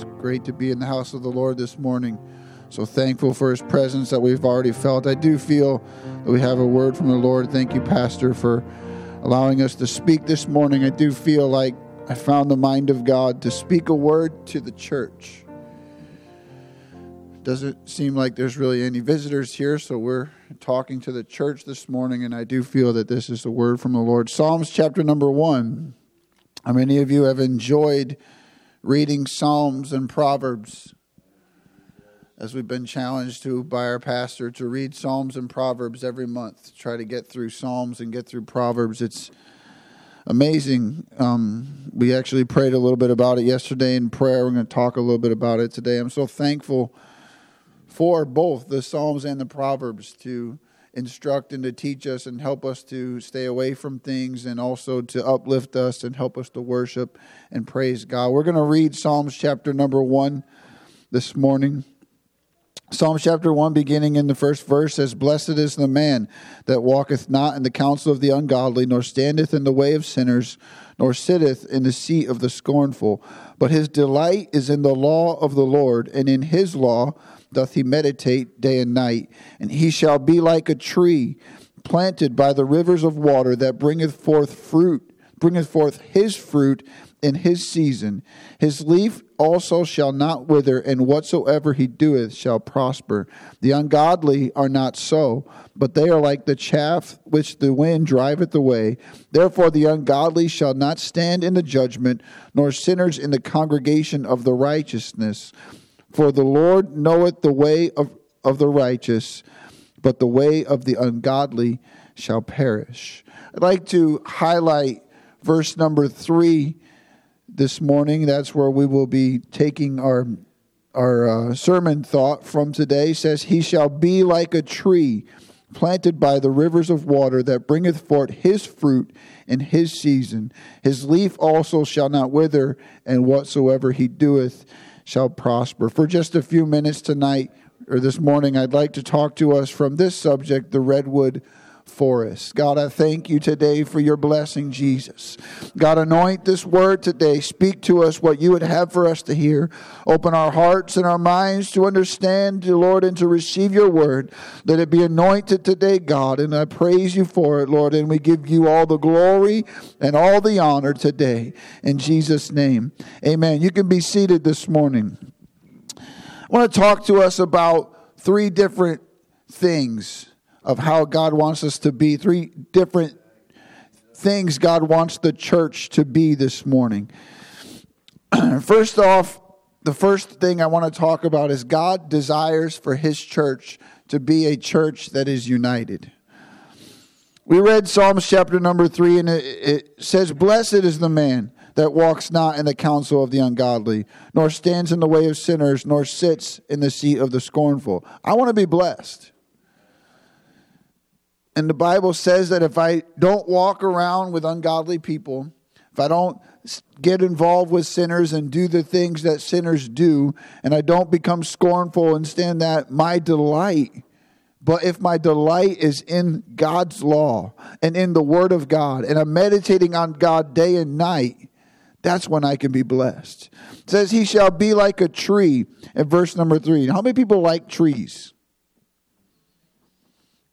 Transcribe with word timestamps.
It's 0.00 0.10
great 0.18 0.46
to 0.46 0.54
be 0.54 0.70
in 0.70 0.78
the 0.78 0.86
house 0.86 1.12
of 1.12 1.22
the 1.22 1.28
Lord 1.28 1.58
this 1.58 1.78
morning. 1.78 2.18
So 2.70 2.86
thankful 2.86 3.34
for 3.34 3.50
his 3.50 3.60
presence 3.60 4.08
that 4.08 4.20
we've 4.20 4.46
already 4.46 4.72
felt. 4.72 5.06
I 5.06 5.12
do 5.12 5.36
feel 5.36 5.84
that 6.24 6.32
we 6.32 6.40
have 6.40 6.58
a 6.58 6.64
word 6.64 6.96
from 6.96 7.08
the 7.08 7.16
Lord. 7.16 7.52
Thank 7.52 7.74
you, 7.74 7.82
Pastor, 7.82 8.32
for 8.32 8.64
allowing 9.22 9.60
us 9.60 9.74
to 9.74 9.86
speak 9.86 10.24
this 10.24 10.48
morning. 10.48 10.84
I 10.84 10.88
do 10.88 11.12
feel 11.12 11.48
like 11.48 11.74
I 12.08 12.14
found 12.14 12.50
the 12.50 12.56
mind 12.56 12.88
of 12.88 13.04
God 13.04 13.42
to 13.42 13.50
speak 13.50 13.90
a 13.90 13.94
word 13.94 14.46
to 14.46 14.60
the 14.60 14.72
church. 14.72 15.44
Doesn't 17.42 17.86
seem 17.86 18.14
like 18.14 18.36
there's 18.36 18.56
really 18.56 18.82
any 18.82 19.00
visitors 19.00 19.52
here, 19.52 19.78
so 19.78 19.98
we're 19.98 20.30
talking 20.60 21.02
to 21.02 21.12
the 21.12 21.24
church 21.24 21.66
this 21.66 21.90
morning, 21.90 22.24
and 22.24 22.34
I 22.34 22.44
do 22.44 22.62
feel 22.62 22.94
that 22.94 23.08
this 23.08 23.28
is 23.28 23.44
a 23.44 23.50
word 23.50 23.82
from 23.82 23.92
the 23.92 23.98
Lord. 23.98 24.30
Psalms 24.30 24.70
chapter 24.70 25.02
number 25.02 25.30
one. 25.30 25.92
How 26.64 26.72
many 26.72 26.98
of 26.98 27.10
you 27.10 27.24
have 27.24 27.38
enjoyed 27.38 28.16
reading 28.82 29.26
Psalms 29.26 29.92
and 29.92 30.08
Proverbs? 30.08 30.94
As 32.38 32.54
we've 32.54 32.66
been 32.66 32.86
challenged 32.86 33.42
to 33.42 33.62
by 33.62 33.84
our 33.84 33.98
pastor 33.98 34.50
to 34.52 34.66
read 34.66 34.94
Psalms 34.94 35.36
and 35.36 35.50
Proverbs 35.50 36.02
every 36.02 36.26
month, 36.26 36.74
try 36.78 36.96
to 36.96 37.04
get 37.04 37.26
through 37.26 37.50
Psalms 37.50 38.00
and 38.00 38.10
get 38.10 38.26
through 38.26 38.42
Proverbs. 38.42 39.02
It's 39.02 39.30
amazing. 40.26 41.06
Um, 41.18 41.90
we 41.92 42.14
actually 42.14 42.44
prayed 42.44 42.72
a 42.72 42.78
little 42.78 42.96
bit 42.96 43.10
about 43.10 43.38
it 43.38 43.44
yesterday 43.44 43.96
in 43.96 44.08
prayer. 44.08 44.46
We're 44.46 44.52
going 44.52 44.66
to 44.66 44.74
talk 44.74 44.96
a 44.96 45.02
little 45.02 45.18
bit 45.18 45.32
about 45.32 45.60
it 45.60 45.70
today. 45.72 45.98
I'm 45.98 46.08
so 46.08 46.26
thankful 46.26 46.94
for 47.86 48.24
both 48.24 48.68
the 48.68 48.80
Psalms 48.80 49.26
and 49.26 49.38
the 49.38 49.46
Proverbs 49.46 50.12
to 50.14 50.58
instruct 50.94 51.52
and 51.52 51.62
to 51.62 51.72
teach 51.72 52.06
us 52.06 52.26
and 52.26 52.40
help 52.40 52.64
us 52.64 52.82
to 52.84 53.20
stay 53.20 53.44
away 53.44 53.74
from 53.74 53.98
things 53.98 54.44
and 54.46 54.58
also 54.58 55.00
to 55.00 55.24
uplift 55.24 55.76
us 55.76 56.02
and 56.02 56.16
help 56.16 56.36
us 56.36 56.48
to 56.50 56.60
worship 56.60 57.18
and 57.50 57.66
praise 57.66 58.04
God. 58.04 58.30
We're 58.30 58.42
going 58.42 58.56
to 58.56 58.62
read 58.62 58.96
Psalms 58.96 59.36
chapter 59.36 59.72
number 59.72 60.02
one 60.02 60.44
this 61.10 61.36
morning. 61.36 61.84
Psalms 62.92 63.22
chapter 63.22 63.52
1, 63.52 63.72
beginning 63.72 64.16
in 64.16 64.26
the 64.26 64.34
first 64.34 64.66
verse, 64.66 64.96
says, 64.96 65.14
Blessed 65.14 65.50
is 65.50 65.76
the 65.76 65.86
man 65.86 66.28
that 66.66 66.80
walketh 66.80 67.30
not 67.30 67.56
in 67.56 67.62
the 67.62 67.70
counsel 67.70 68.10
of 68.10 68.20
the 68.20 68.30
ungodly, 68.30 68.84
nor 68.84 69.00
standeth 69.00 69.54
in 69.54 69.62
the 69.62 69.72
way 69.72 69.94
of 69.94 70.04
sinners, 70.04 70.58
nor 70.98 71.14
sitteth 71.14 71.64
in 71.66 71.84
the 71.84 71.92
seat 71.92 72.28
of 72.28 72.40
the 72.40 72.50
scornful. 72.50 73.22
But 73.60 73.70
his 73.70 73.88
delight 73.88 74.48
is 74.52 74.68
in 74.68 74.82
the 74.82 74.94
law 74.94 75.38
of 75.38 75.54
the 75.54 75.64
Lord, 75.64 76.08
and 76.08 76.28
in 76.28 76.42
his 76.42 76.74
law 76.74 77.14
doth 77.52 77.74
he 77.74 77.82
meditate 77.82 78.60
day 78.60 78.78
and 78.78 78.94
night. 78.94 79.30
And 79.58 79.70
he 79.70 79.90
shall 79.90 80.18
be 80.18 80.40
like 80.40 80.68
a 80.68 80.74
tree 80.74 81.36
planted 81.84 82.36
by 82.36 82.52
the 82.52 82.64
rivers 82.64 83.04
of 83.04 83.16
water 83.16 83.56
that 83.56 83.78
bringeth 83.78 84.16
forth 84.16 84.54
fruit, 84.54 85.14
bringeth 85.38 85.68
forth 85.68 86.00
his 86.00 86.36
fruit 86.36 86.86
in 87.22 87.36
his 87.36 87.68
season. 87.68 88.22
His 88.58 88.82
leaf 88.82 89.22
also 89.38 89.84
shall 89.84 90.12
not 90.12 90.46
wither, 90.46 90.78
and 90.78 91.06
whatsoever 91.06 91.72
he 91.72 91.86
doeth 91.86 92.34
shall 92.34 92.60
prosper. 92.60 93.26
The 93.60 93.72
ungodly 93.72 94.52
are 94.54 94.68
not 94.68 94.96
so, 94.96 95.50
but 95.76 95.94
they 95.94 96.08
are 96.08 96.20
like 96.20 96.46
the 96.46 96.56
chaff 96.56 97.18
which 97.24 97.58
the 97.58 97.72
wind 97.72 98.06
driveth 98.06 98.54
away. 98.54 98.96
Therefore, 99.32 99.70
the 99.70 99.84
ungodly 99.84 100.48
shall 100.48 100.74
not 100.74 100.98
stand 100.98 101.44
in 101.44 101.54
the 101.54 101.62
judgment, 101.62 102.22
nor 102.54 102.72
sinners 102.72 103.18
in 103.18 103.30
the 103.30 103.40
congregation 103.40 104.24
of 104.24 104.44
the 104.44 104.54
righteousness. 104.54 105.52
For 106.12 106.32
the 106.32 106.44
Lord 106.44 106.96
knoweth 106.96 107.42
the 107.42 107.52
way 107.52 107.90
of, 107.90 108.10
of 108.42 108.58
the 108.58 108.68
righteous, 108.68 109.42
but 110.00 110.18
the 110.18 110.26
way 110.26 110.64
of 110.64 110.84
the 110.84 110.94
ungodly 110.94 111.80
shall 112.14 112.42
perish. 112.42 113.24
I'd 113.54 113.62
like 113.62 113.86
to 113.86 114.22
highlight 114.26 115.02
verse 115.42 115.76
number 115.76 116.08
three 116.08 116.76
this 117.48 117.80
morning. 117.80 118.26
That's 118.26 118.54
where 118.54 118.70
we 118.70 118.86
will 118.86 119.06
be 119.06 119.38
taking 119.38 119.98
our 119.98 120.26
our 120.92 121.50
uh, 121.50 121.54
sermon 121.54 122.02
thought 122.02 122.44
from 122.44 122.72
today. 122.72 123.10
It 123.10 123.16
says, 123.16 123.44
"He 123.44 123.60
shall 123.60 123.88
be 123.88 124.24
like 124.24 124.54
a 124.54 124.62
tree 124.62 125.24
planted 125.72 126.18
by 126.18 126.40
the 126.40 126.50
rivers 126.50 126.90
of 126.90 127.06
water 127.06 127.44
that 127.44 127.68
bringeth 127.68 128.00
forth 128.00 128.30
his 128.30 128.66
fruit 128.66 129.12
in 129.46 129.60
his 129.60 129.92
season. 129.92 130.50
His 130.82 131.04
leaf 131.04 131.36
also 131.38 131.84
shall 131.84 132.08
not 132.08 132.32
wither, 132.32 132.76
and 133.06 133.24
whatsoever 133.24 133.92
he 133.92 134.08
doeth." 134.08 134.64
Shall 135.10 135.28
prosper. 135.28 135.88
For 135.88 136.06
just 136.06 136.36
a 136.36 136.42
few 136.42 136.64
minutes 136.64 137.02
tonight 137.02 137.50
or 137.88 137.98
this 137.98 138.20
morning, 138.20 138.56
I'd 138.56 138.72
like 138.72 138.92
to 138.92 139.02
talk 139.02 139.34
to 139.36 139.52
us 139.52 139.68
from 139.68 139.96
this 139.96 140.14
subject, 140.14 140.70
the 140.70 140.78
redwood 140.78 141.42
forest. 141.90 142.54
God, 142.54 142.78
I 142.78 142.88
thank 142.88 143.28
you 143.28 143.40
today 143.40 143.84
for 143.84 144.00
your 144.00 144.16
blessing, 144.16 144.70
Jesus. 144.70 145.36
God, 145.76 145.98
anoint 145.98 146.44
this 146.44 146.64
word 146.64 147.02
today. 147.02 147.40
Speak 147.40 147.82
to 147.82 148.02
us 148.02 148.22
what 148.22 148.40
you 148.40 148.52
would 148.52 148.62
have 148.62 148.92
for 148.92 149.06
us 149.06 149.22
to 149.24 149.34
hear. 149.34 149.68
Open 150.06 150.32
our 150.32 150.52
hearts 150.52 150.96
and 150.96 151.04
our 151.04 151.18
minds 151.18 151.70
to 151.72 151.84
understand, 151.84 152.64
Lord, 152.64 153.04
and 153.04 153.16
to 153.18 153.28
receive 153.28 153.74
your 153.74 153.90
word. 153.90 154.32
Let 154.64 154.78
it 154.78 154.88
be 154.88 155.02
anointed 155.02 155.64
today, 155.64 155.98
God. 155.98 156.40
And 156.40 156.54
I 156.54 156.64
praise 156.64 157.14
you 157.14 157.24
for 157.24 157.60
it, 157.60 157.68
Lord. 157.68 157.92
And 157.92 158.08
we 158.08 158.18
give 158.18 158.48
you 158.48 158.68
all 158.68 158.86
the 158.86 158.96
glory 158.96 159.64
and 160.00 160.16
all 160.16 160.40
the 160.40 160.58
honor 160.58 160.94
today. 160.94 161.52
In 161.82 161.98
Jesus' 161.98 162.50
name, 162.50 162.92
amen. 163.26 163.60
You 163.60 163.70
can 163.70 163.88
be 163.88 164.00
seated 164.00 164.44
this 164.44 164.68
morning. 164.68 165.32
I 165.98 166.02
want 166.48 166.72
to 166.72 166.80
talk 166.80 167.04
to 167.06 167.20
us 167.20 167.38
about 167.38 168.18
three 168.18 168.48
different 168.48 169.02
things 169.50 170.29
of 170.70 170.78
how 170.78 171.04
God 171.04 171.34
wants 171.34 171.64
us 171.64 171.78
to 171.80 171.92
be, 171.92 172.16
three 172.16 172.46
different 172.72 173.18
things 174.14 174.58
God 174.58 174.84
wants 174.84 175.18
the 175.18 175.32
church 175.32 175.88
to 175.90 176.04
be 176.04 176.34
this 176.34 176.64
morning. 176.64 177.10
first 178.62 178.98
off, 178.98 179.40
the 179.82 179.94
first 179.94 180.40
thing 180.40 180.60
I 180.60 180.66
want 180.66 180.92
to 180.92 180.98
talk 180.98 181.24
about 181.24 181.50
is 181.50 181.64
God 181.64 182.08
desires 182.08 182.76
for 182.76 182.96
his 182.96 183.20
church 183.20 183.78
to 184.08 184.20
be 184.20 184.46
a 184.46 184.56
church 184.56 185.10
that 185.10 185.26
is 185.26 185.48
united. 185.48 186.12
We 187.44 187.58
read 187.58 187.88
Psalms 187.88 188.28
chapter 188.28 188.60
number 188.60 188.86
three, 188.86 189.18
and 189.18 189.28
it, 189.28 189.44
it 189.44 190.04
says, 190.04 190.32
Blessed 190.32 190.74
is 190.74 190.98
the 190.98 191.08
man 191.08 191.50
that 191.74 191.92
walks 191.92 192.30
not 192.30 192.58
in 192.58 192.66
the 192.66 192.74
counsel 192.74 193.24
of 193.24 193.30
the 193.30 193.38
ungodly, 193.38 194.04
nor 194.34 194.50
stands 194.50 194.92
in 194.92 195.00
the 195.00 195.08
way 195.08 195.26
of 195.26 195.38
sinners, 195.38 195.86
nor 195.86 196.04
sits 196.04 196.60
in 196.68 196.80
the 196.80 196.90
seat 196.90 197.18
of 197.18 197.30
the 197.30 197.40
scornful. 197.40 198.04
I 198.22 198.34
want 198.34 198.50
to 198.50 198.54
be 198.54 198.66
blessed. 198.66 199.29
And 201.56 201.68
the 201.68 201.74
Bible 201.74 202.14
says 202.14 202.48
that 202.50 202.62
if 202.62 202.78
I 202.78 203.02
don't 203.18 203.48
walk 203.48 203.82
around 203.82 204.32
with 204.32 204.44
ungodly 204.44 204.98
people, 204.98 205.52
if 205.92 205.98
I 205.98 206.08
don't 206.08 206.38
get 207.00 207.22
involved 207.22 207.70
with 207.70 207.86
sinners 207.86 208.32
and 208.32 208.50
do 208.50 208.68
the 208.68 208.82
things 208.82 209.22
that 209.22 209.40
sinners 209.40 209.88
do, 209.88 210.34
and 210.62 210.74
I 210.74 210.80
don't 210.80 211.10
become 211.10 211.42
scornful 211.42 212.14
and 212.14 212.26
stand 212.26 212.60
that 212.60 212.90
my 212.90 213.18
delight, 213.18 214.04
but 214.62 214.84
if 214.84 215.00
my 215.00 215.18
delight 215.18 215.78
is 215.78 216.02
in 216.02 216.44
God's 216.54 217.02
law 217.02 217.54
and 217.82 217.96
in 217.96 218.12
the 218.12 218.22
Word 218.22 218.52
of 218.52 218.68
God, 218.68 219.04
and 219.04 219.18
I'm 219.18 219.32
meditating 219.32 219.94
on 219.94 220.12
God 220.12 220.54
day 220.54 220.76
and 220.76 220.98
night, 220.98 221.48
that's 222.02 222.28
when 222.28 222.44
I 222.44 222.56
can 222.56 222.70
be 222.70 222.82
blessed. 222.82 223.50
It 223.72 223.90
says, 223.90 224.10
He 224.10 224.24
shall 224.24 224.50
be 224.50 224.74
like 224.74 225.00
a 225.00 225.08
tree 225.08 225.66
in 225.94 226.08
verse 226.08 226.36
number 226.36 226.58
three. 226.58 226.86
How 226.86 227.02
many 227.02 227.14
people 227.14 227.40
like 227.40 227.68
trees? 227.68 228.32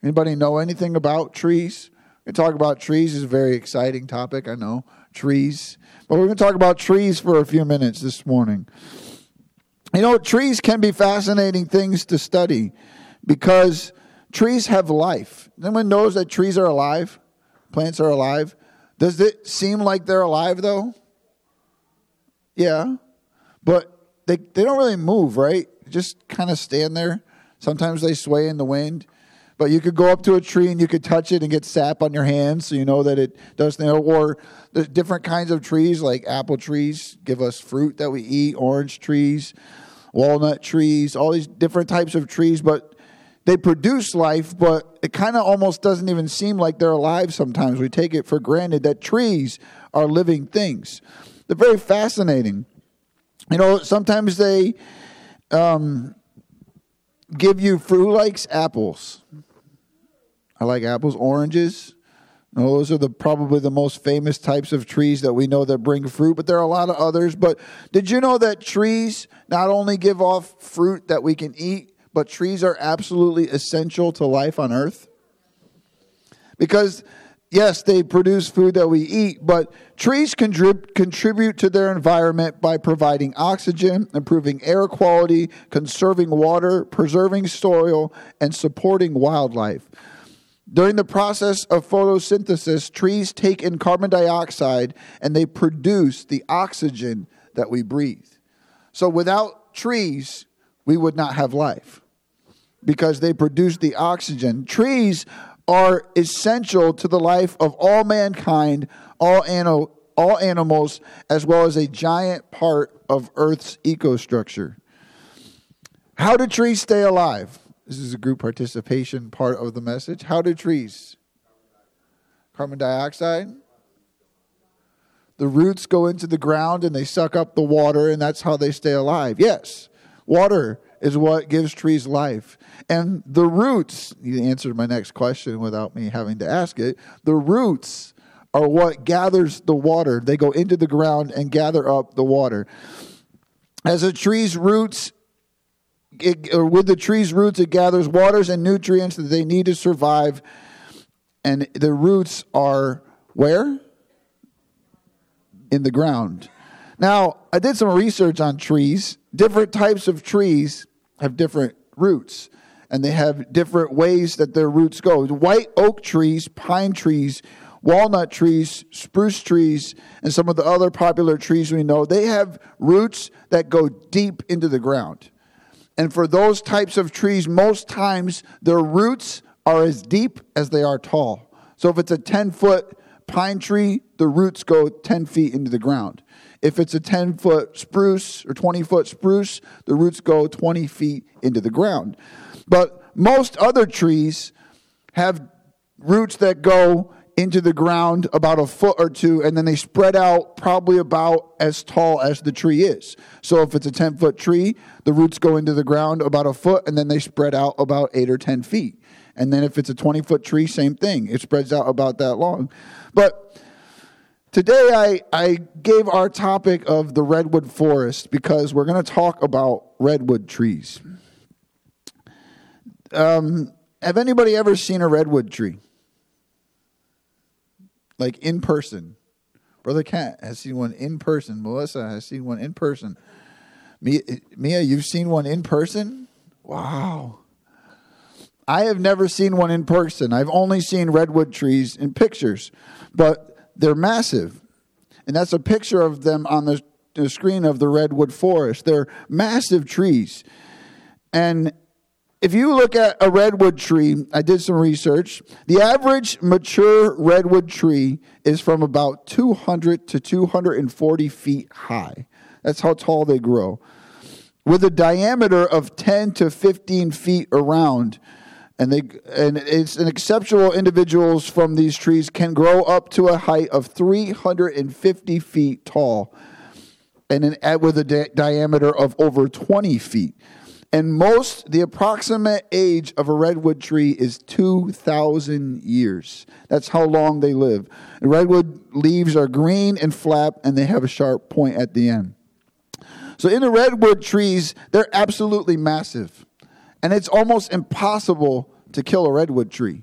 Anybody 0.07 0.35
know 0.35 0.59
anything 0.59 0.95
about 0.95 1.33
trees? 1.33 1.91
We 2.25 2.31
talk 2.31 2.55
about 2.55 2.79
trees 2.79 3.13
is 3.13 3.23
a 3.23 3.27
very 3.27 3.57
exciting 3.57 4.07
topic. 4.07 4.47
I 4.47 4.55
know 4.55 4.85
trees, 5.13 5.77
but 6.07 6.15
we're 6.17 6.27
going 6.27 6.37
to 6.37 6.43
talk 6.45 6.55
about 6.55 6.77
trees 6.77 7.19
for 7.19 7.39
a 7.39 7.45
few 7.45 7.65
minutes 7.65 7.99
this 7.99 8.25
morning. 8.25 8.69
You 9.93 10.01
know, 10.01 10.17
trees 10.17 10.61
can 10.61 10.79
be 10.79 10.93
fascinating 10.93 11.65
things 11.65 12.05
to 12.05 12.17
study 12.17 12.71
because 13.25 13.91
trees 14.31 14.67
have 14.67 14.89
life. 14.89 15.49
Anyone 15.61 15.89
knows 15.89 16.13
that 16.13 16.29
trees 16.29 16.57
are 16.57 16.67
alive? 16.67 17.19
Plants 17.73 17.99
are 17.99 18.07
alive. 18.07 18.55
Does 18.97 19.19
it 19.19 19.45
seem 19.45 19.79
like 19.79 20.05
they're 20.05 20.21
alive 20.21 20.61
though? 20.61 20.93
Yeah, 22.55 22.95
but 23.61 23.91
they 24.25 24.37
they 24.37 24.63
don't 24.63 24.77
really 24.77 24.95
move, 24.95 25.35
right? 25.35 25.67
Just 25.89 26.29
kind 26.29 26.49
of 26.49 26.57
stand 26.57 26.95
there. 26.95 27.25
Sometimes 27.59 28.01
they 28.01 28.13
sway 28.13 28.47
in 28.47 28.55
the 28.55 28.63
wind. 28.63 29.05
But 29.57 29.71
you 29.71 29.79
could 29.79 29.95
go 29.95 30.11
up 30.11 30.21
to 30.23 30.35
a 30.35 30.41
tree 30.41 30.69
and 30.69 30.79
you 30.79 30.87
could 30.87 31.03
touch 31.03 31.31
it 31.31 31.41
and 31.41 31.51
get 31.51 31.65
sap 31.65 32.03
on 32.03 32.13
your 32.13 32.25
hands, 32.25 32.67
so 32.67 32.75
you 32.75 32.85
know 32.85 33.01
that 33.03 33.17
it 33.17 33.35
does. 33.55 33.75
Things. 33.75 33.91
Or 33.91 34.37
the 34.73 34.85
different 34.85 35.23
kinds 35.23 35.49
of 35.49 35.61
trees, 35.61 36.01
like 36.01 36.23
apple 36.27 36.57
trees, 36.57 37.17
give 37.23 37.41
us 37.41 37.59
fruit 37.59 37.97
that 37.97 38.11
we 38.11 38.21
eat. 38.21 38.53
Orange 38.55 38.99
trees, 38.99 39.55
walnut 40.13 40.61
trees, 40.61 41.15
all 41.15 41.31
these 41.31 41.47
different 41.47 41.89
types 41.89 42.13
of 42.13 42.27
trees, 42.27 42.61
but 42.61 42.93
they 43.45 43.55
produce 43.55 44.13
life, 44.13 44.55
but 44.57 44.99
it 45.01 45.13
kind 45.13 45.37
of 45.37 45.45
almost 45.45 45.81
doesn't 45.81 46.09
even 46.09 46.27
seem 46.27 46.57
like 46.57 46.79
they're 46.79 46.91
alive 46.91 47.33
sometimes. 47.33 47.79
We 47.79 47.87
take 47.87 48.13
it 48.13 48.27
for 48.27 48.39
granted 48.39 48.83
that 48.83 48.99
trees 48.99 49.57
are 49.93 50.05
living 50.05 50.47
things. 50.47 51.01
They're 51.47 51.55
very 51.55 51.77
fascinating. 51.77 52.65
You 53.49 53.57
know, 53.57 53.77
sometimes 53.77 54.35
they 54.35 54.73
um, 55.51 56.13
give 57.37 57.61
you 57.61 57.79
fruit 57.79 58.11
likes 58.11 58.45
apples. 58.51 59.23
I 60.59 60.65
like 60.65 60.83
apples, 60.83 61.15
oranges. 61.15 61.93
Those 62.53 62.91
are 62.91 62.97
the 62.97 63.09
probably 63.09 63.59
the 63.59 63.69
most 63.69 64.03
famous 64.03 64.39
types 64.39 64.73
of 64.73 64.85
trees 64.85 65.21
that 65.21 65.33
we 65.33 65.45
know 65.45 65.63
that 65.65 65.79
bring 65.79 66.07
fruit, 66.07 66.35
but 66.35 66.47
there 66.47 66.57
are 66.57 66.63
a 66.63 66.67
lot 66.67 66.89
of 66.89 66.95
others. 66.95 67.35
But 67.35 67.59
did 67.91 68.09
you 68.09 68.19
know 68.19 68.37
that 68.39 68.61
trees 68.61 69.27
not 69.47 69.69
only 69.69 69.97
give 69.97 70.21
off 70.21 70.59
fruit 70.61 71.07
that 71.07 71.21
we 71.21 71.35
can 71.35 71.53
eat, 71.55 71.93
but 72.13 72.27
trees 72.27 72.63
are 72.63 72.75
absolutely 72.79 73.47
essential 73.47 74.11
to 74.13 74.25
life 74.25 74.57
on 74.57 74.71
earth? 74.71 75.07
Because 76.57 77.03
yes, 77.51 77.83
they 77.83 78.01
produce 78.01 78.49
food 78.49 78.73
that 78.73 78.87
we 78.87 79.01
eat, 79.01 79.45
but 79.45 79.71
trees 79.95 80.33
contrib- 80.33 80.95
contribute 80.95 81.57
to 81.59 81.69
their 81.69 81.91
environment 81.91 82.59
by 82.59 82.77
providing 82.77 83.33
oxygen, 83.35 84.07
improving 84.15 84.63
air 84.63 84.87
quality, 84.87 85.49
conserving 85.69 86.31
water, 86.31 86.85
preserving 86.85 87.45
soil, 87.47 88.11
and 88.41 88.55
supporting 88.55 89.13
wildlife. 89.13 89.87
During 90.71 90.97
the 90.97 91.05
process 91.05 91.63
of 91.65 91.87
photosynthesis, 91.87 92.91
trees 92.91 93.31
take 93.31 93.63
in 93.63 93.77
carbon 93.77 94.09
dioxide 94.09 94.93
and 95.21 95.35
they 95.35 95.45
produce 95.45 96.25
the 96.25 96.43
oxygen 96.49 97.27
that 97.55 97.69
we 97.69 97.83
breathe. 97.83 98.27
So 98.91 99.07
without 99.07 99.73
trees, 99.73 100.45
we 100.85 100.97
would 100.97 101.15
not 101.15 101.35
have 101.35 101.53
life 101.53 102.01
because 102.83 103.19
they 103.19 103.33
produce 103.33 103.77
the 103.77 103.95
oxygen. 103.95 104.65
Trees 104.65 105.25
are 105.67 106.07
essential 106.15 106.93
to 106.93 107.07
the 107.07 107.19
life 107.19 107.55
of 107.59 107.73
all 107.75 108.03
mankind, 108.03 108.87
all, 109.19 109.43
ano- 109.43 109.91
all 110.15 110.37
animals, 110.39 110.99
as 111.29 111.45
well 111.45 111.65
as 111.65 111.77
a 111.77 111.87
giant 111.87 112.49
part 112.51 112.91
of 113.09 113.29
Earth's 113.35 113.77
ecostructure. 113.83 114.77
How 116.17 116.35
do 116.35 116.47
trees 116.47 116.81
stay 116.81 117.03
alive? 117.03 117.59
This 117.87 117.99
is 117.99 118.13
a 118.13 118.17
group 118.17 118.39
participation 118.39 119.31
part 119.31 119.57
of 119.57 119.73
the 119.73 119.79
message. 119.79 120.23
How 120.23 120.41
do 120.41 120.53
trees? 120.53 121.15
Carbon 122.53 122.77
dioxide. 122.77 123.47
The 125.37 125.47
roots 125.47 125.85
go 125.85 126.05
into 126.07 126.27
the 126.27 126.37
ground 126.37 126.83
and 126.83 126.93
they 126.93 127.05
suck 127.05 127.35
up 127.35 127.55
the 127.55 127.61
water, 127.61 128.09
and 128.09 128.21
that's 128.21 128.41
how 128.41 128.57
they 128.57 128.71
stay 128.71 128.91
alive. 128.91 129.39
Yes, 129.39 129.87
water 130.25 130.81
is 130.99 131.17
what 131.17 131.47
gives 131.47 131.73
trees 131.73 132.05
life. 132.05 132.57
And 132.89 133.23
the 133.25 133.45
roots, 133.45 134.13
you 134.21 134.43
answered 134.43 134.75
my 134.75 134.87
next 134.87 135.13
question 135.13 135.59
without 135.59 135.95
me 135.95 136.09
having 136.09 136.39
to 136.39 136.49
ask 136.49 136.79
it. 136.79 136.97
The 137.23 137.35
roots 137.35 138.13
are 138.53 138.67
what 138.67 139.05
gathers 139.05 139.61
the 139.61 139.75
water. 139.75 140.19
They 140.21 140.35
go 140.35 140.51
into 140.51 140.75
the 140.75 140.87
ground 140.87 141.31
and 141.31 141.51
gather 141.51 141.87
up 141.87 142.15
the 142.15 142.23
water. 142.23 142.67
As 143.85 144.03
a 144.03 144.11
tree's 144.11 144.57
roots 144.57 145.13
it, 146.19 146.53
or 146.53 146.65
with 146.65 146.87
the 146.87 146.95
tree's 146.95 147.33
roots, 147.33 147.59
it 147.59 147.69
gathers 147.69 148.07
waters 148.07 148.49
and 148.49 148.63
nutrients 148.63 149.15
that 149.15 149.23
they 149.23 149.45
need 149.45 149.65
to 149.67 149.75
survive. 149.75 150.41
And 151.43 151.67
the 151.73 151.93
roots 151.93 152.43
are 152.53 153.03
where? 153.33 153.79
In 155.71 155.83
the 155.83 155.91
ground. 155.91 156.49
Now, 156.99 157.37
I 157.53 157.59
did 157.59 157.77
some 157.77 157.89
research 157.89 158.39
on 158.39 158.57
trees. 158.57 159.17
Different 159.35 159.71
types 159.71 160.07
of 160.07 160.23
trees 160.23 160.87
have 161.19 161.37
different 161.37 161.75
roots, 161.95 162.49
and 162.89 163.03
they 163.03 163.11
have 163.11 163.53
different 163.53 163.93
ways 163.93 164.37
that 164.37 164.53
their 164.53 164.69
roots 164.69 165.01
go. 165.01 165.25
White 165.27 165.67
oak 165.77 166.01
trees, 166.01 166.47
pine 166.47 166.93
trees, 166.93 167.41
walnut 167.81 168.31
trees, 168.31 168.83
spruce 168.91 169.41
trees, 169.41 169.95
and 170.21 170.33
some 170.33 170.49
of 170.49 170.55
the 170.55 170.65
other 170.65 170.91
popular 170.91 171.37
trees 171.37 171.71
we 171.71 171.83
know, 171.83 172.05
they 172.05 172.25
have 172.25 172.59
roots 172.79 173.29
that 173.49 173.69
go 173.69 173.87
deep 173.87 174.43
into 174.49 174.67
the 174.67 174.79
ground. 174.79 175.29
And 175.97 176.13
for 176.13 176.27
those 176.27 176.61
types 176.61 176.97
of 176.97 177.11
trees, 177.11 177.47
most 177.47 177.87
times 177.87 178.43
their 178.61 178.79
roots 178.79 179.41
are 179.65 179.83
as 179.83 180.01
deep 180.01 180.39
as 180.55 180.69
they 180.69 180.83
are 180.83 180.99
tall. 180.99 181.51
So 181.75 181.89
if 181.89 181.97
it's 181.97 182.11
a 182.11 182.17
10 182.17 182.51
foot 182.51 182.97
pine 183.27 183.59
tree, 183.59 184.01
the 184.17 184.27
roots 184.27 184.63
go 184.63 184.87
10 184.87 185.25
feet 185.25 185.53
into 185.53 185.69
the 185.69 185.79
ground. 185.79 186.23
If 186.61 186.79
it's 186.79 186.93
a 186.93 186.99
10 186.99 187.37
foot 187.37 187.77
spruce 187.77 188.45
or 188.45 188.53
20 188.53 188.83
foot 188.83 189.07
spruce, 189.07 189.61
the 189.85 189.95
roots 189.95 190.21
go 190.21 190.47
20 190.47 190.87
feet 190.87 191.25
into 191.41 191.61
the 191.61 191.69
ground. 191.69 192.17
But 192.67 193.03
most 193.15 193.57
other 193.57 193.85
trees 193.85 194.53
have 195.13 195.47
roots 195.99 196.37
that 196.37 196.61
go 196.61 197.13
into 197.37 197.61
the 197.61 197.71
ground 197.71 198.27
about 198.33 198.59
a 198.59 198.65
foot 198.65 198.95
or 198.97 199.11
two, 199.11 199.43
and 199.43 199.55
then 199.55 199.65
they 199.65 199.75
spread 199.75 200.15
out 200.15 200.57
probably 200.57 200.97
about 200.97 201.53
as 201.59 201.83
tall 201.83 202.19
as 202.19 202.41
the 202.41 202.51
tree 202.51 202.81
is. 202.81 203.15
So 203.43 203.61
if 203.61 203.75
it's 203.75 203.85
a 203.85 203.91
10 203.91 204.17
foot 204.17 204.37
tree, 204.37 204.75
the 205.03 205.13
roots 205.13 205.37
go 205.37 205.55
into 205.55 205.73
the 205.73 205.83
ground 205.83 206.23
about 206.23 206.47
a 206.47 206.53
foot, 206.53 206.87
and 206.87 206.97
then 206.97 207.07
they 207.07 207.19
spread 207.19 207.53
out 207.53 207.75
about 207.77 208.09
eight 208.15 208.31
or 208.31 208.39
10 208.39 208.63
feet. 208.63 208.99
And 209.35 209.53
then 209.53 209.63
if 209.63 209.77
it's 209.77 209.89
a 209.89 209.93
20 209.93 210.23
foot 210.23 210.43
tree, 210.43 210.65
same 210.65 210.95
thing. 210.95 211.27
It 211.27 211.41
spreads 211.41 211.71
out 211.71 211.87
about 211.87 212.17
that 212.17 212.35
long. 212.35 212.71
But 213.13 213.61
today 214.51 214.89
I, 214.91 215.21
I 215.31 215.59
gave 215.83 216.09
our 216.09 216.29
topic 216.29 216.89
of 216.89 217.13
the 217.13 217.21
redwood 217.21 217.71
forest 217.71 218.31
because 218.31 218.73
we're 218.73 218.85
going 218.85 219.03
to 219.03 219.11
talk 219.11 219.43
about 219.43 219.91
redwood 219.99 220.49
trees. 220.49 220.99
Um, 223.13 223.73
have 224.01 224.17
anybody 224.17 224.55
ever 224.55 224.75
seen 224.75 225.03
a 225.03 225.07
redwood 225.07 225.51
tree? 225.51 225.77
Like 228.17 228.37
in 228.39 228.61
person. 228.61 229.15
Brother 229.83 230.03
Cat 230.03 230.39
has 230.41 230.59
seen 230.59 230.75
one 230.75 230.91
in 230.93 231.19
person. 231.19 231.61
Melissa 231.61 232.09
has 232.09 232.25
seen 232.25 232.45
one 232.45 232.59
in 232.59 232.73
person. 232.73 233.17
Mia, 234.01 234.81
you've 234.81 235.05
seen 235.05 235.29
one 235.29 235.45
in 235.45 235.63
person? 235.63 236.27
Wow. 236.63 237.39
I 238.67 238.83
have 238.83 238.99
never 238.99 239.27
seen 239.29 239.55
one 239.55 239.71
in 239.71 239.85
person. 239.85 240.33
I've 240.33 240.49
only 240.49 240.81
seen 240.81 241.09
redwood 241.09 241.53
trees 241.53 241.95
in 241.95 242.13
pictures, 242.13 242.69
but 243.15 243.55
they're 243.75 243.95
massive. 243.95 244.61
And 245.25 245.35
that's 245.35 245.53
a 245.53 245.59
picture 245.59 246.01
of 246.01 246.23
them 246.23 246.45
on 246.47 246.65
the, 246.65 246.81
the 247.13 247.29
screen 247.29 247.63
of 247.63 247.79
the 247.79 247.87
redwood 247.87 248.33
forest. 248.33 248.83
They're 248.83 249.07
massive 249.29 249.85
trees. 249.85 250.43
And 251.31 251.71
if 252.41 252.53
you 252.53 252.75
look 252.75 252.95
at 252.95 253.17
a 253.19 253.31
redwood 253.31 253.77
tree, 253.77 254.15
I 254.31 254.41
did 254.41 254.61
some 254.61 254.75
research. 254.75 255.41
The 255.65 255.81
average 255.81 256.41
mature 256.41 257.15
redwood 257.19 257.67
tree 257.67 258.19
is 258.43 258.61
from 258.61 258.83
about 258.83 259.25
200 259.25 260.07
to 260.09 260.19
240 260.19 261.29
feet 261.29 261.71
high. 261.73 262.27
That's 262.63 262.81
how 262.81 262.93
tall 262.93 263.25
they 263.25 263.39
grow. 263.39 263.79
With 264.65 264.83
a 264.83 264.89
diameter 264.89 265.65
of 265.65 265.95
10 265.95 266.33
to 266.33 266.51
15 266.51 267.11
feet 267.11 267.47
around. 267.51 268.19
And 268.79 268.91
they 268.93 269.01
and 269.31 269.57
it's 269.57 269.97
an 269.97 270.07
exceptional 270.07 270.71
individuals 270.71 271.49
from 271.49 271.73
these 271.73 271.97
trees 271.97 272.29
can 272.29 272.53
grow 272.53 272.83
up 272.83 273.09
to 273.11 273.27
a 273.27 273.37
height 273.37 273.69
of 273.69 273.87
350 273.87 275.39
feet 275.39 275.83
tall 275.83 276.31
and 277.27 277.43
an, 277.43 277.79
with 277.79 277.97
a 277.97 278.03
di- 278.03 278.29
diameter 278.35 278.95
of 278.95 279.15
over 279.17 279.47
20 279.47 279.97
feet. 279.97 280.35
And 280.97 281.13
most, 281.13 281.69
the 281.69 281.81
approximate 281.81 282.65
age 282.71 283.13
of 283.17 283.29
a 283.29 283.31
redwood 283.31 283.79
tree 283.79 284.15
is 284.17 284.39
2,000 284.39 285.83
years. 285.83 286.47
That's 286.69 286.87
how 286.87 287.03
long 287.03 287.39
they 287.39 287.53
live. 287.53 287.87
redwood 288.19 288.81
leaves 288.95 289.35
are 289.35 289.47
green 289.47 289.99
and 289.99 290.11
flat, 290.11 290.55
and 290.63 290.75
they 290.75 290.87
have 290.87 291.03
a 291.03 291.07
sharp 291.07 291.51
point 291.51 291.75
at 291.75 291.93
the 291.93 292.09
end. 292.09 292.33
So, 293.37 293.47
in 293.47 293.61
the 293.61 293.69
redwood 293.69 294.23
trees, 294.23 294.73
they're 294.89 295.07
absolutely 295.13 295.77
massive. 295.77 296.47
And 297.03 297.13
it's 297.13 297.27
almost 297.27 297.71
impossible 297.71 298.73
to 298.93 299.03
kill 299.03 299.27
a 299.27 299.31
redwood 299.31 299.69
tree. 299.69 300.01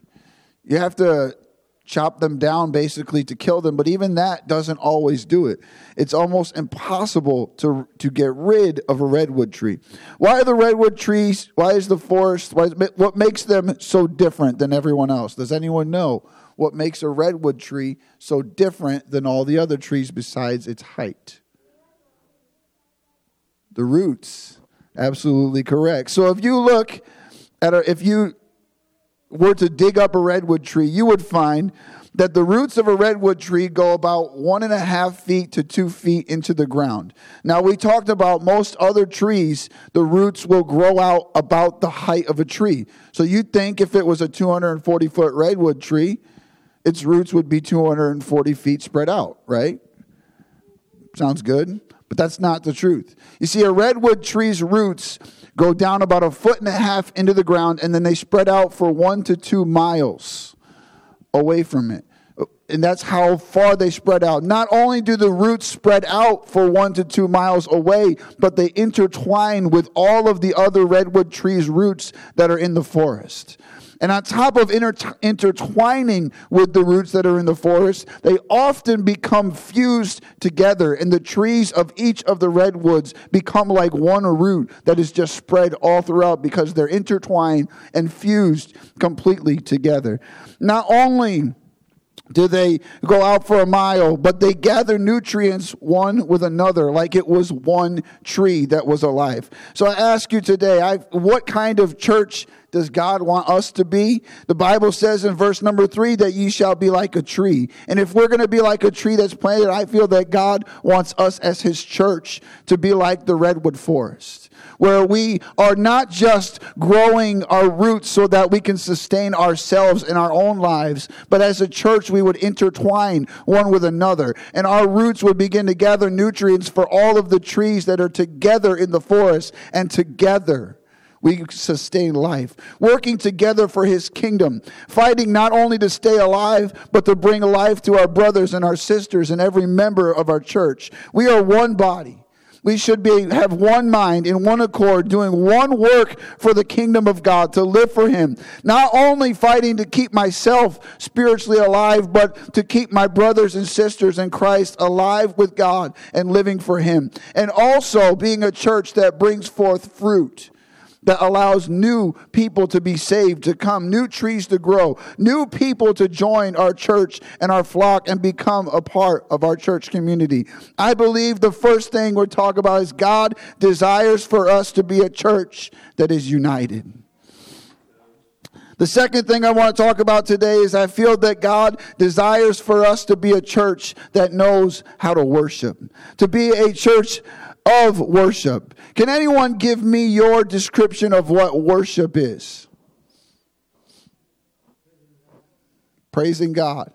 You 0.63 0.77
have 0.77 0.95
to 0.97 1.37
chop 1.85 2.19
them 2.21 2.39
down 2.39 2.71
basically 2.71 3.23
to 3.25 3.37
kill 3.37 3.61
them, 3.61 3.77
but 3.77 3.87
even 3.87 4.15
that 4.15 4.49
doesn't 4.49 4.79
always 4.79 5.25
do 5.25 5.47
it. 5.47 5.61
It's 5.97 6.15
almost 6.15 6.57
impossible 6.57 7.49
to, 7.59 7.87
to 7.99 8.11
get 8.11 8.35
rid 8.35 8.81
of 8.89 9.01
a 9.01 9.07
redwood 9.07 9.53
tree. 9.53 9.79
Why 10.19 10.41
are 10.41 10.45
the 10.45 10.55
redwood 10.55 10.97
trees, 10.97 11.51
why 11.55 11.73
is 11.73 11.89
the 11.89 11.99
forest, 11.99 12.55
why 12.55 12.69
what 12.69 13.17
makes 13.17 13.43
them 13.43 13.79
so 13.81 14.07
different 14.07 14.59
than 14.59 14.73
everyone 14.73 15.11
else? 15.11 15.35
Does 15.35 15.53
anyone 15.53 15.91
know 15.91 16.27
what 16.57 16.73
makes 16.73 17.03
a 17.03 17.09
redwood 17.09 17.59
tree 17.59 17.99
so 18.19 18.41
different 18.41 19.11
than 19.11 19.27
all 19.27 19.45
the 19.45 19.59
other 19.59 19.77
trees 19.77 20.11
besides 20.11 20.67
its 20.67 20.83
height? 20.83 21.41
The 23.73 23.85
roots. 23.85 24.59
Absolutely 24.97 25.65
correct. 25.65 26.11
So 26.11 26.31
if 26.31 26.43
you 26.43 26.59
look 26.59 27.05
at 27.61 27.75
a, 27.75 27.91
if 27.91 28.01
you 28.01 28.37
were 29.35 29.55
to 29.55 29.69
dig 29.69 29.99
up 29.99 30.15
a 30.15 30.19
redwood 30.19 30.65
tree, 30.65 30.87
you 30.87 31.05
would 31.07 31.25
find 31.25 31.73
that 32.15 32.33
the 32.33 32.45
roots 32.45 32.77
of 32.77 32.87
a 32.87 32.95
redwood 32.95 33.41
tree 33.41 33.67
go 33.69 33.93
about 33.93 34.37
one 34.39 34.63
and 34.63 34.73
a 34.73 34.79
half 34.79 35.19
feet 35.21 35.51
to 35.51 35.65
two 35.65 35.91
feet 35.91 36.29
into 36.29 36.55
the 36.55 36.67
ground. 36.67 37.13
Now, 37.43 37.61
we 37.61 37.77
talked 37.77 38.09
about 38.09 38.43
most 38.43 38.77
other 38.77 39.05
trees, 39.05 39.69
the 39.93 40.05
roots 40.05 40.47
will 40.47 40.63
grow 40.63 41.01
out 41.01 41.33
about 41.35 41.81
the 41.81 41.91
height 41.91 42.27
of 42.27 42.39
a 42.39 42.45
tree. 42.45 42.87
So 43.13 43.25
you'd 43.25 43.53
think 43.53 43.81
if 43.81 43.97
it 43.97 44.07
was 44.07 44.21
a 44.21 44.29
240 44.29 45.09
foot 45.09 45.35
redwood 45.35 45.83
tree, 45.83 46.21
its 46.85 47.05
roots 47.05 47.35
would 47.35 47.49
be 47.49 47.61
240 47.61 48.55
feet 48.55 48.83
spread 48.83 49.09
out, 49.09 49.41
right? 49.47 49.81
Sounds 51.17 51.43
good, 51.43 51.81
but 52.09 52.17
that's 52.17 52.39
not 52.39 52.63
the 52.63 52.73
truth. 52.73 53.17
You 53.41 53.49
see, 53.49 53.63
a 53.63 53.73
redwood 53.73 54.23
tree's 54.23 54.63
roots 54.63 55.19
go 55.57 55.75
down 55.75 56.03
about 56.03 56.23
a 56.23 56.31
foot 56.31 56.59
and 56.59 56.69
a 56.69 56.73
half 56.73 57.13
into 57.15 57.35
the 57.35 57.45
ground, 57.45 57.81
and 57.83 57.95
then 57.95 58.03
they 58.03 58.15
spread 58.15 58.49
out 58.49 58.73
for 58.73 58.91
one 58.91 59.23
to 59.25 59.37
two 59.37 59.65
miles 59.65 60.57
away 61.33 61.63
from 61.63 61.91
it. 61.91 62.05
and 62.69 62.83
that's 62.83 63.03
how 63.03 63.37
far 63.37 63.77
they 63.77 63.91
spread 63.91 64.25
out. 64.25 64.43
Not 64.43 64.69
only 64.71 65.03
do 65.03 65.17
the 65.17 65.31
roots 65.31 65.67
spread 65.67 66.05
out 66.07 66.49
for 66.49 66.71
one 66.71 66.95
to 66.95 67.05
two 67.05 67.29
miles 67.29 67.71
away, 67.71 68.17
but 68.39 68.57
they 68.57 68.73
intertwine 68.75 69.69
with 69.69 69.91
all 69.95 70.29
of 70.29 70.41
the 70.41 70.55
other 70.55 70.87
redwood 70.87 71.31
trees' 71.31 71.69
roots 71.69 72.13
that 72.37 72.51
are 72.51 72.57
in 72.57 72.73
the 72.73 72.83
forest. 72.83 73.59
And 74.01 74.11
on 74.13 74.23
top 74.23 74.57
of 74.57 74.71
inter- 74.71 75.17
intertwining 75.23 76.33
with 76.51 76.73
the 76.73 76.85
roots 76.85 77.13
that 77.13 77.27
are 77.27 77.39
in 77.39 77.47
the 77.47 77.55
forest, 77.55 78.09
they 78.23 78.37
often 78.51 79.03
become 79.03 79.53
fused 79.53 80.23
together, 80.41 80.95
and 80.95 81.13
the 81.13 81.21
trees 81.21 81.73
of 81.73 81.93
each 81.97 82.23
of 82.25 82.41
the 82.41 82.49
redwoods 82.49 83.15
become 83.31 83.69
like 83.69 83.95
one 83.95 84.25
root 84.25 84.71
that 84.85 84.99
is 84.99 85.13
just 85.13 85.35
spread 85.35 85.75
all 85.75 86.03
throughout 86.03 86.43
because 86.43 86.75
they're 86.75 86.87
intertwined 86.87 87.69
and 87.93 88.13
fused 88.13 88.77
completely 88.99 89.57
together. 89.57 90.21
Not 90.61 90.87
only 90.89 91.55
do 92.33 92.49
they 92.49 92.81
go 93.05 93.23
out 93.23 93.47
for 93.47 93.61
a 93.61 93.67
mile, 93.67 94.17
but 94.17 94.41
they 94.41 94.55
gather 94.55 94.99
nutrients 94.99 95.73
one 95.73 96.27
with 96.27 96.43
another 96.43 96.91
like 96.91 97.15
it 97.15 97.29
was 97.29 97.53
one 97.53 98.03
tree 98.23 98.65
that 98.67 98.87
was 98.87 99.03
alive. 99.03 99.51
So 99.75 99.87
I 99.87 99.93
ask 99.93 100.33
you 100.33 100.41
today, 100.41 100.81
I, 100.81 100.97
what 101.13 101.47
kind 101.47 101.81
of 101.81 101.99
church 101.99 102.47
does 102.71 102.89
God 102.89 103.23
want 103.23 103.49
us 103.49 103.71
to 103.73 103.85
be? 103.85 104.23
The 104.47 104.55
Bible 104.55 104.91
says 104.91 105.25
in 105.25 105.35
verse 105.37 105.61
number 105.61 105.87
three 105.87 106.17
that 106.17 106.33
ye 106.33 106.51
shall 106.51 106.75
be 106.75 106.91
like 106.91 107.15
a 107.15 107.23
tree. 107.23 107.69
And 107.89 108.01
if 108.01 108.15
we're 108.15 108.29
going 108.29 108.41
to 108.41 108.49
be 108.49 108.61
like 108.61 108.85
a 108.85 108.91
tree 108.91 109.17
that's 109.17 109.35
planted, 109.35 109.69
I 109.69 109.85
feel 109.85 110.09
that 110.09 110.31
God 110.31 110.65
wants 110.83 111.15
us 111.19 111.39
as 111.41 111.61
his 111.61 111.85
church 111.85 112.41
to 112.67 112.79
be 112.79 112.95
like 112.95 113.27
the 113.27 113.37
redwood 113.37 113.79
forest 113.79 114.44
where 114.79 115.05
we 115.05 115.41
are 115.59 115.77
not 115.77 116.11
just 116.11 116.61
growing 116.79 117.45
our 117.45 117.71
roots 117.71 118.09
so 118.09 118.27
that 118.27 118.51
we 118.51 118.61
can 118.61 118.77
sustain 118.77 119.35
ourselves 119.35 120.03
in 120.03 120.17
our 120.17 120.33
own 120.33 120.59
lives, 120.59 121.09
but 121.29 121.43
as 121.43 121.61
a 121.61 121.69
church, 121.69 122.11
we 122.11 122.23
would 122.23 122.37
intertwine 122.37 123.27
one 123.45 123.71
with 123.71 123.85
another. 123.85 124.35
And 124.53 124.67
our 124.67 124.89
roots 124.89 125.23
would 125.23 125.39
begin 125.39 125.67
to 125.67 125.75
gather 125.75 126.11
nutrients 126.11 126.69
for 126.69 126.89
all 126.89 127.19
of 127.19 127.29
the 127.29 127.41
trees 127.41 127.87
that 127.87 128.01
are 128.01 128.09
together 128.09 128.77
in 128.77 128.91
the 128.91 129.01
forest 129.01 129.55
and 129.73 129.91
together 129.91 130.79
we 131.25 131.43
sustain 131.49 132.13
life, 132.13 132.55
working 132.79 133.17
together 133.17 133.67
for 133.67 133.87
his 133.87 134.11
kingdom, 134.11 134.61
fighting 134.89 135.33
not 135.33 135.53
only 135.53 135.79
to 135.79 135.89
stay 135.89 136.19
alive, 136.19 136.89
but 136.93 137.07
to 137.07 137.17
bring 137.17 137.41
life 137.41 137.81
to 137.83 137.99
our 137.99 138.07
brothers 138.07 138.53
and 138.53 138.63
our 138.63 138.77
sisters 138.77 139.31
and 139.31 139.41
every 139.41 139.67
member 139.67 140.13
of 140.13 140.29
our 140.29 140.39
church. 140.39 140.91
We 141.15 141.27
are 141.27 141.43
one 141.43 141.77
body. 141.77 142.24
We 142.65 142.79
should 142.79 143.03
be, 143.03 143.29
have 143.29 143.53
one 143.53 143.91
mind 143.91 144.27
in 144.27 144.43
one 144.43 144.63
accord, 144.63 145.09
doing 145.09 145.33
one 145.45 145.79
work 145.79 146.19
for 146.39 146.55
the 146.55 146.65
kingdom 146.65 147.07
of 147.07 147.23
God, 147.23 147.53
to 147.53 147.63
live 147.63 147.93
for 147.93 148.09
Him. 148.09 148.39
Not 148.65 148.91
only 148.95 149.35
fighting 149.35 149.77
to 149.77 149.85
keep 149.85 150.15
myself 150.15 150.81
spiritually 150.99 151.59
alive, 151.59 152.11
but 152.11 152.55
to 152.55 152.65
keep 152.65 152.91
my 152.91 153.07
brothers 153.07 153.55
and 153.55 153.69
sisters 153.69 154.19
in 154.19 154.31
Christ 154.31 154.77
alive 154.79 155.37
with 155.37 155.55
God 155.55 155.95
and 156.15 156.33
living 156.33 156.59
for 156.59 156.81
Him. 156.81 157.11
And 157.35 157.51
also 157.51 158.17
being 158.17 158.43
a 158.43 158.51
church 158.51 158.95
that 158.95 159.19
brings 159.19 159.47
forth 159.47 159.93
fruit 159.93 160.51
that 161.05 161.19
allows 161.21 161.69
new 161.69 162.13
people 162.33 162.67
to 162.69 162.81
be 162.81 162.97
saved, 162.97 163.45
to 163.45 163.55
come, 163.55 163.91
new 163.91 164.09
trees 164.09 164.47
to 164.49 164.59
grow, 164.59 164.99
new 165.19 165.47
people 165.47 165.95
to 165.95 166.09
join 166.09 166.57
our 166.57 166.73
church 166.73 167.21
and 167.41 167.51
our 167.51 167.65
flock 167.65 168.09
and 168.09 168.21
become 168.21 168.69
a 168.69 168.83
part 168.83 169.27
of 169.31 169.45
our 169.45 169.57
church 169.57 169.91
community. 169.91 170.47
I 170.79 170.95
believe 170.95 171.41
the 171.41 171.53
first 171.53 171.93
thing 171.93 172.15
we're 172.15 172.27
talking 172.27 172.61
about 172.61 172.83
is 172.83 172.93
God 172.93 173.35
desires 173.59 174.27
for 174.27 174.49
us 174.49 174.73
to 174.73 174.83
be 174.83 175.01
a 175.01 175.11
church 175.11 175.71
that 175.97 176.11
is 176.11 176.31
united. 176.31 176.93
The 178.77 178.87
second 178.87 179.29
thing 179.29 179.45
I 179.45 179.53
want 179.53 179.77
to 179.77 179.83
talk 179.83 180.01
about 180.01 180.27
today 180.27 180.57
is 180.57 180.75
I 180.75 180.89
feel 180.89 181.17
that 181.19 181.41
God 181.41 181.81
desires 181.97 182.59
for 182.59 182.85
us 182.85 183.05
to 183.05 183.17
be 183.17 183.31
a 183.31 183.41
church 183.41 183.95
that 184.13 184.33
knows 184.33 184.83
how 184.99 185.15
to 185.15 185.25
worship, 185.25 185.79
to 186.17 186.27
be 186.27 186.51
a 186.51 186.73
church 186.73 187.21
of 187.67 187.99
worship. 188.01 188.75
Can 188.95 189.09
anyone 189.09 189.55
give 189.55 189.83
me 189.83 190.07
your 190.07 190.45
description 190.45 191.13
of 191.13 191.31
what 191.31 191.61
worship 191.61 192.17
is? 192.17 192.69
Praising 196.13 196.53
God. 196.53 196.93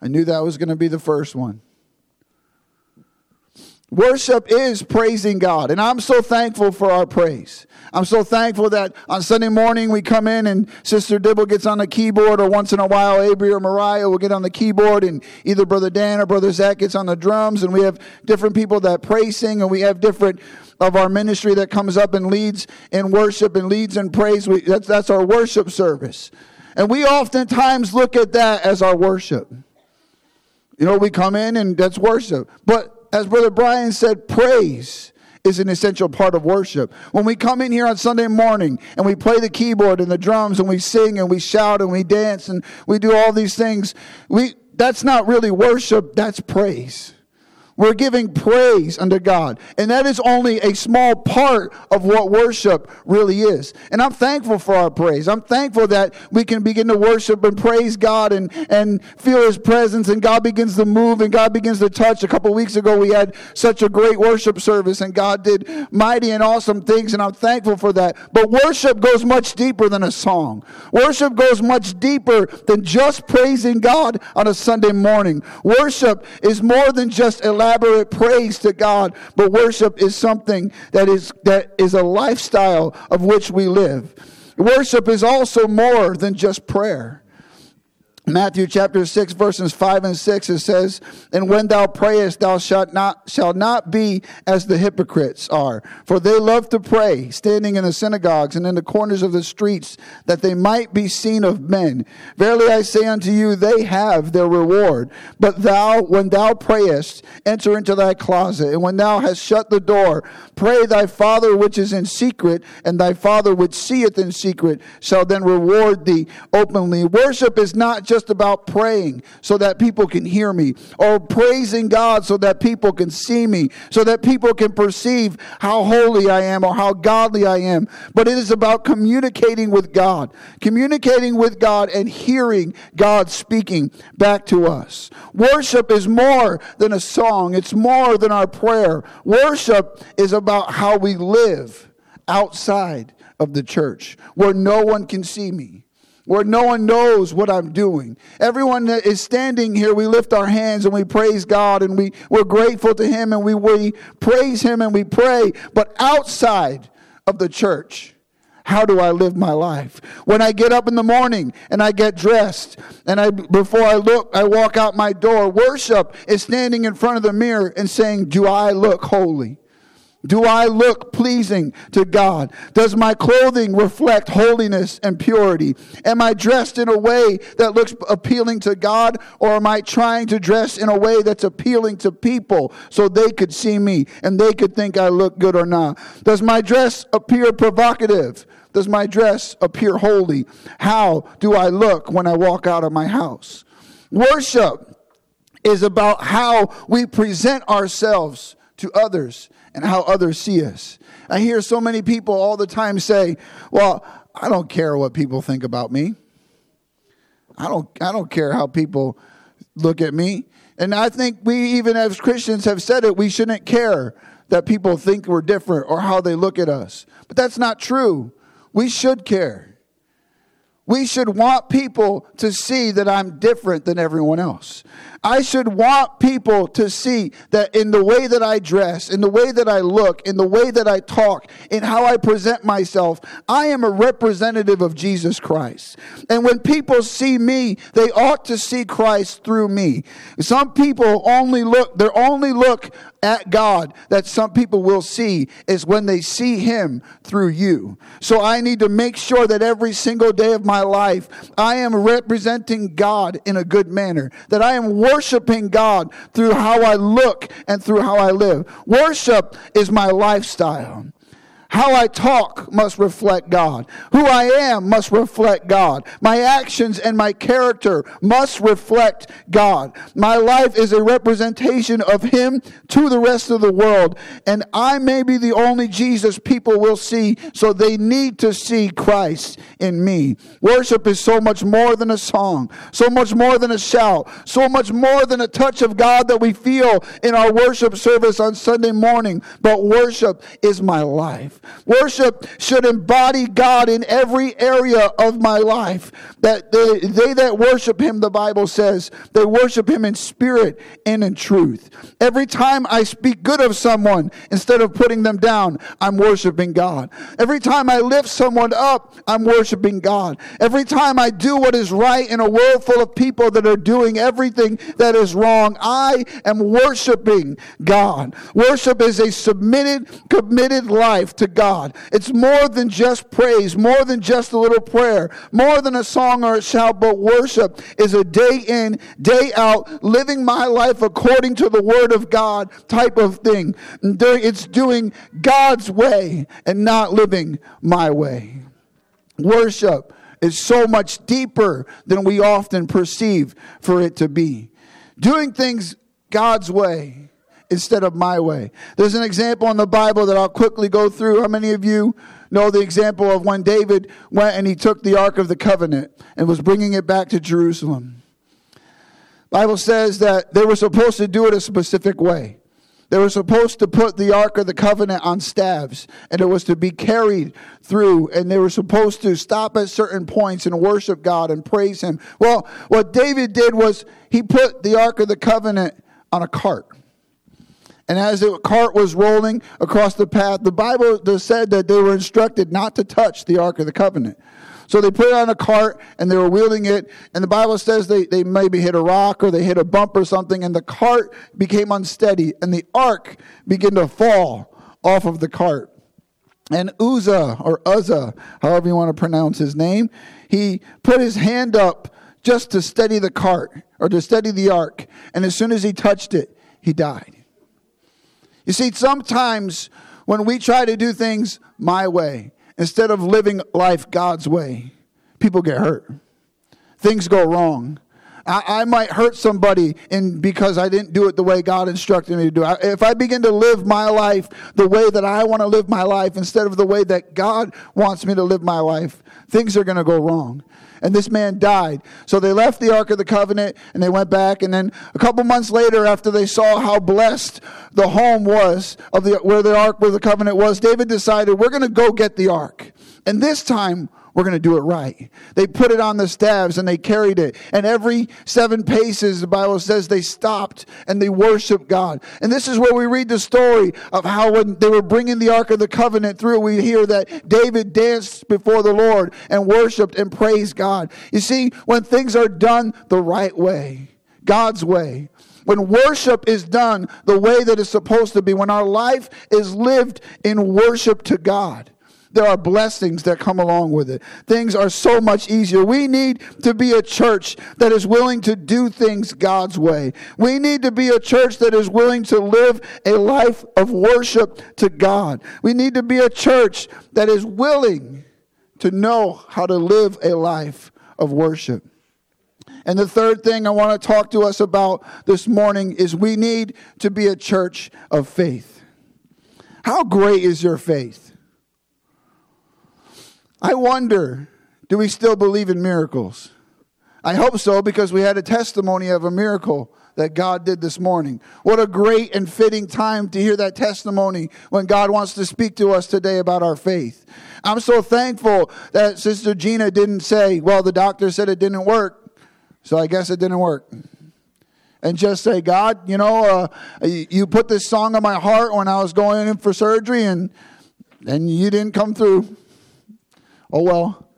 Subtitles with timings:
[0.00, 1.62] I knew that was going to be the first one.
[3.92, 7.66] Worship is praising God, and I'm so thankful for our praise.
[7.92, 11.76] I'm so thankful that on Sunday morning we come in and Sister Dibble gets on
[11.76, 15.04] the keyboard, or once in a while Avery or Mariah will get on the keyboard,
[15.04, 18.54] and either Brother Dan or Brother Zach gets on the drums, and we have different
[18.54, 20.40] people that praise sing, and we have different
[20.80, 24.48] of our ministry that comes up and leads in worship and leads in praise.
[24.48, 26.30] We, that's, that's our worship service.
[26.76, 29.52] And we oftentimes look at that as our worship.
[30.78, 32.50] You know, we come in and that's worship.
[32.64, 35.12] But as Brother Brian said, praise
[35.44, 36.92] is an essential part of worship.
[37.10, 40.18] When we come in here on Sunday morning and we play the keyboard and the
[40.18, 43.56] drums and we sing and we shout and we dance and we do all these
[43.56, 43.94] things,
[44.28, 47.14] we, that's not really worship, that's praise.
[47.76, 49.58] We're giving praise unto God.
[49.78, 53.72] And that is only a small part of what worship really is.
[53.90, 55.26] And I'm thankful for our praise.
[55.28, 59.58] I'm thankful that we can begin to worship and praise God and, and feel His
[59.58, 62.22] presence and God begins to move and God begins to touch.
[62.22, 66.30] A couple weeks ago, we had such a great worship service and God did mighty
[66.30, 67.14] and awesome things.
[67.14, 68.16] And I'm thankful for that.
[68.32, 70.62] But worship goes much deeper than a song.
[70.92, 75.42] Worship goes much deeper than just praising God on a Sunday morning.
[75.64, 81.32] Worship is more than just elaborate praise to God, but worship is something that is,
[81.44, 84.14] that is a lifestyle of which we live.
[84.56, 87.21] Worship is also more than just prayer.
[88.24, 91.00] Matthew chapter 6 verses 5 and 6 it says,
[91.32, 96.20] And when thou prayest thou shalt not shalt not be as the hypocrites are, for
[96.20, 99.96] they love to pray, standing in the synagogues and in the corners of the streets,
[100.26, 102.06] that they might be seen of men.
[102.36, 105.10] Verily I say unto you, they have their reward.
[105.40, 109.80] But thou, when thou prayest, enter into thy closet, and when thou hast shut the
[109.80, 110.22] door,
[110.54, 115.24] pray thy father which is in secret, and thy father which seeth in secret shall
[115.24, 117.04] then reward thee openly.
[117.04, 122.26] Worship is not just about praying so that people can hear me or praising God
[122.26, 126.62] so that people can see me, so that people can perceive how holy I am
[126.62, 127.88] or how godly I am.
[128.12, 134.44] But it is about communicating with God, communicating with God and hearing God speaking back
[134.46, 135.08] to us.
[135.32, 139.02] Worship is more than a song, it's more than our prayer.
[139.24, 141.88] Worship is about how we live
[142.28, 145.81] outside of the church where no one can see me
[146.24, 148.16] where no one knows what I'm doing.
[148.40, 152.12] Everyone that is standing here, we lift our hands and we praise God and we,
[152.30, 155.52] we're grateful to Him and we, we praise Him and we pray.
[155.74, 156.88] But outside
[157.26, 158.14] of the church,
[158.64, 160.00] How do I live my life?
[160.24, 163.96] When I get up in the morning and I get dressed and I before I
[163.96, 167.90] look I walk out my door, worship is standing in front of the mirror and
[167.90, 169.58] saying, "Do I look holy?"
[170.24, 172.52] Do I look pleasing to God?
[172.74, 175.74] Does my clothing reflect holiness and purity?
[176.04, 180.28] Am I dressed in a way that looks appealing to God, or am I trying
[180.28, 184.38] to dress in a way that's appealing to people so they could see me and
[184.38, 185.98] they could think I look good or not?
[186.22, 188.46] Does my dress appear provocative?
[188.72, 190.46] Does my dress appear holy?
[190.78, 193.64] How do I look when I walk out of my house?
[194.12, 194.96] Worship
[195.64, 200.98] is about how we present ourselves to others and how others see us.
[201.28, 203.36] I hear so many people all the time say,
[203.70, 206.14] "Well, I don't care what people think about me.
[207.56, 209.18] I don't I don't care how people
[209.74, 210.44] look at me."
[210.78, 214.14] And I think we even as Christians have said it, we shouldn't care
[214.48, 217.06] that people think we're different or how they look at us.
[217.28, 218.32] But that's not true.
[218.72, 219.71] We should care.
[220.92, 224.84] We should want people to see that I'm different than everyone else.
[225.24, 229.30] I should want people to see that in the way that I dress, in the
[229.30, 233.20] way that I look, in the way that I talk, in how I present myself,
[233.48, 235.98] I am a representative of Jesus Christ.
[236.28, 240.04] And when people see me, they ought to see Christ through me.
[240.40, 245.86] Some people only look, their only look at God that some people will see is
[245.86, 247.96] when they see Him through you.
[248.20, 251.94] So I need to make sure that every single day of my life, I am
[251.94, 257.50] representing God in a good manner, that I am worshiping God through how I look
[257.68, 258.66] and through how I live.
[258.86, 261.06] Worship is my lifestyle.
[261.72, 263.86] How I talk must reflect God.
[264.12, 266.06] Who I am must reflect God.
[266.20, 269.96] My actions and my character must reflect God.
[270.14, 274.18] My life is a representation of Him to the rest of the world.
[274.46, 278.90] And I may be the only Jesus people will see, so they need to see
[278.90, 280.36] Christ in me.
[280.60, 284.68] Worship is so much more than a song, so much more than a shout, so
[284.68, 288.54] much more than a touch of God that we feel in our worship service on
[288.54, 289.40] Sunday morning.
[289.62, 291.60] But worship is my life.
[291.86, 296.12] Worship should embody God in every area of my life.
[296.40, 301.22] That they, they that worship Him, the Bible says, they worship Him in spirit and
[301.22, 301.90] in truth.
[302.20, 307.10] Every time I speak good of someone, instead of putting them down, I'm worshiping God.
[307.38, 310.38] Every time I lift someone up, I'm worshiping God.
[310.60, 313.76] Every time I do what is right in a world full of people that are
[313.76, 318.34] doing everything that is wrong, I am worshiping God.
[318.54, 321.94] Worship is a submitted, committed life to God.
[322.12, 326.44] It's more than just praise, more than just a little prayer, more than a song
[326.44, 331.54] or a shout, but worship is a day in, day out, living my life according
[331.56, 333.74] to the Word of God type of thing.
[334.02, 338.58] It's doing God's way and not living my way.
[339.38, 344.70] Worship is so much deeper than we often perceive for it to be.
[345.18, 345.94] Doing things
[346.30, 347.21] God's way
[347.72, 348.70] instead of my way.
[348.96, 351.40] There's an example in the Bible that I'll quickly go through.
[351.40, 352.14] How many of you
[352.50, 356.12] know the example of when David went and he took the Ark of the Covenant
[356.36, 358.22] and was bringing it back to Jerusalem?
[359.50, 362.58] Bible says that they were supposed to do it a specific way.
[363.10, 366.64] They were supposed to put the Ark of the Covenant on staves, and it was
[366.64, 371.20] to be carried through, and they were supposed to stop at certain points and worship
[371.20, 372.18] God and praise Him.
[372.38, 376.86] Well, what David did was he put the Ark of the Covenant on a cart.
[378.08, 382.14] And as the cart was rolling across the path, the Bible said that they were
[382.14, 384.38] instructed not to touch the Ark of the Covenant.
[384.88, 387.10] So they put it on a cart and they were wheeling it.
[387.34, 390.16] And the Bible says they, they maybe hit a rock or they hit a bump
[390.16, 393.36] or something, and the cart became unsteady, and the ark
[393.66, 395.90] began to fall off of the cart.
[396.70, 400.10] And Uzzah, or Uzzah, however you want to pronounce his name,
[400.48, 405.06] he put his hand up just to steady the cart or to steady the ark.
[405.32, 407.41] And as soon as he touched it, he died.
[408.64, 409.90] You see, sometimes
[410.24, 414.92] when we try to do things my way, instead of living life God's way,
[415.38, 416.10] people get hurt.
[416.98, 417.98] Things go wrong.
[418.46, 422.36] I, I, might hurt somebody in because I didn't do it the way God instructed
[422.36, 422.78] me to do it.
[422.82, 426.02] If I begin to live my life the way that I want to live my
[426.02, 429.84] life instead of the way that God wants me to live my life, things are
[429.84, 430.62] going to go wrong.
[431.02, 432.00] And this man died.
[432.26, 434.62] So they left the Ark of the Covenant and they went back.
[434.62, 437.60] And then a couple months later, after they saw how blessed
[437.92, 441.70] the home was of the where the Ark, where the covenant was, David decided, we're
[441.70, 442.92] going to go get the Ark.
[443.26, 445.30] And this time, we're going to do it right.
[445.54, 447.56] They put it on the staves and they carried it.
[447.72, 452.22] And every seven paces, the Bible says they stopped and they worshiped God.
[452.40, 455.50] And this is where we read the story of how when they were bringing the
[455.50, 460.16] Ark of the Covenant through, we hear that David danced before the Lord and worshiped
[460.16, 461.12] and praised God.
[461.32, 464.08] You see, when things are done the right way,
[464.44, 465.28] God's way,
[465.64, 469.74] when worship is done the way that it's supposed to be, when our life is
[469.74, 471.90] lived in worship to God,
[472.32, 474.22] there are blessings that come along with it.
[474.46, 475.84] Things are so much easier.
[475.84, 480.12] We need to be a church that is willing to do things God's way.
[480.38, 484.60] We need to be a church that is willing to live a life of worship
[484.76, 485.42] to God.
[485.62, 488.24] We need to be a church that is willing
[488.78, 491.86] to know how to live a life of worship.
[492.84, 496.36] And the third thing I want to talk to us about this morning is we
[496.36, 498.82] need to be a church of faith.
[499.84, 501.31] How great is your faith?
[503.64, 504.48] I wonder,
[504.88, 506.50] do we still believe in miracles?
[507.22, 510.98] I hope so because we had a testimony of a miracle that God did this
[510.98, 511.40] morning.
[511.62, 515.76] What a great and fitting time to hear that testimony when God wants to speak
[515.76, 517.24] to us today about our faith.
[517.62, 522.36] I'm so thankful that Sister Gina didn't say, Well, the doctor said it didn't work,
[522.82, 523.88] so I guess it didn't work.
[525.04, 526.68] And just say, God, you know, uh,
[527.06, 530.50] you put this song on my heart when I was going in for surgery, and,
[531.26, 532.56] and you didn't come through
[533.72, 534.28] oh well,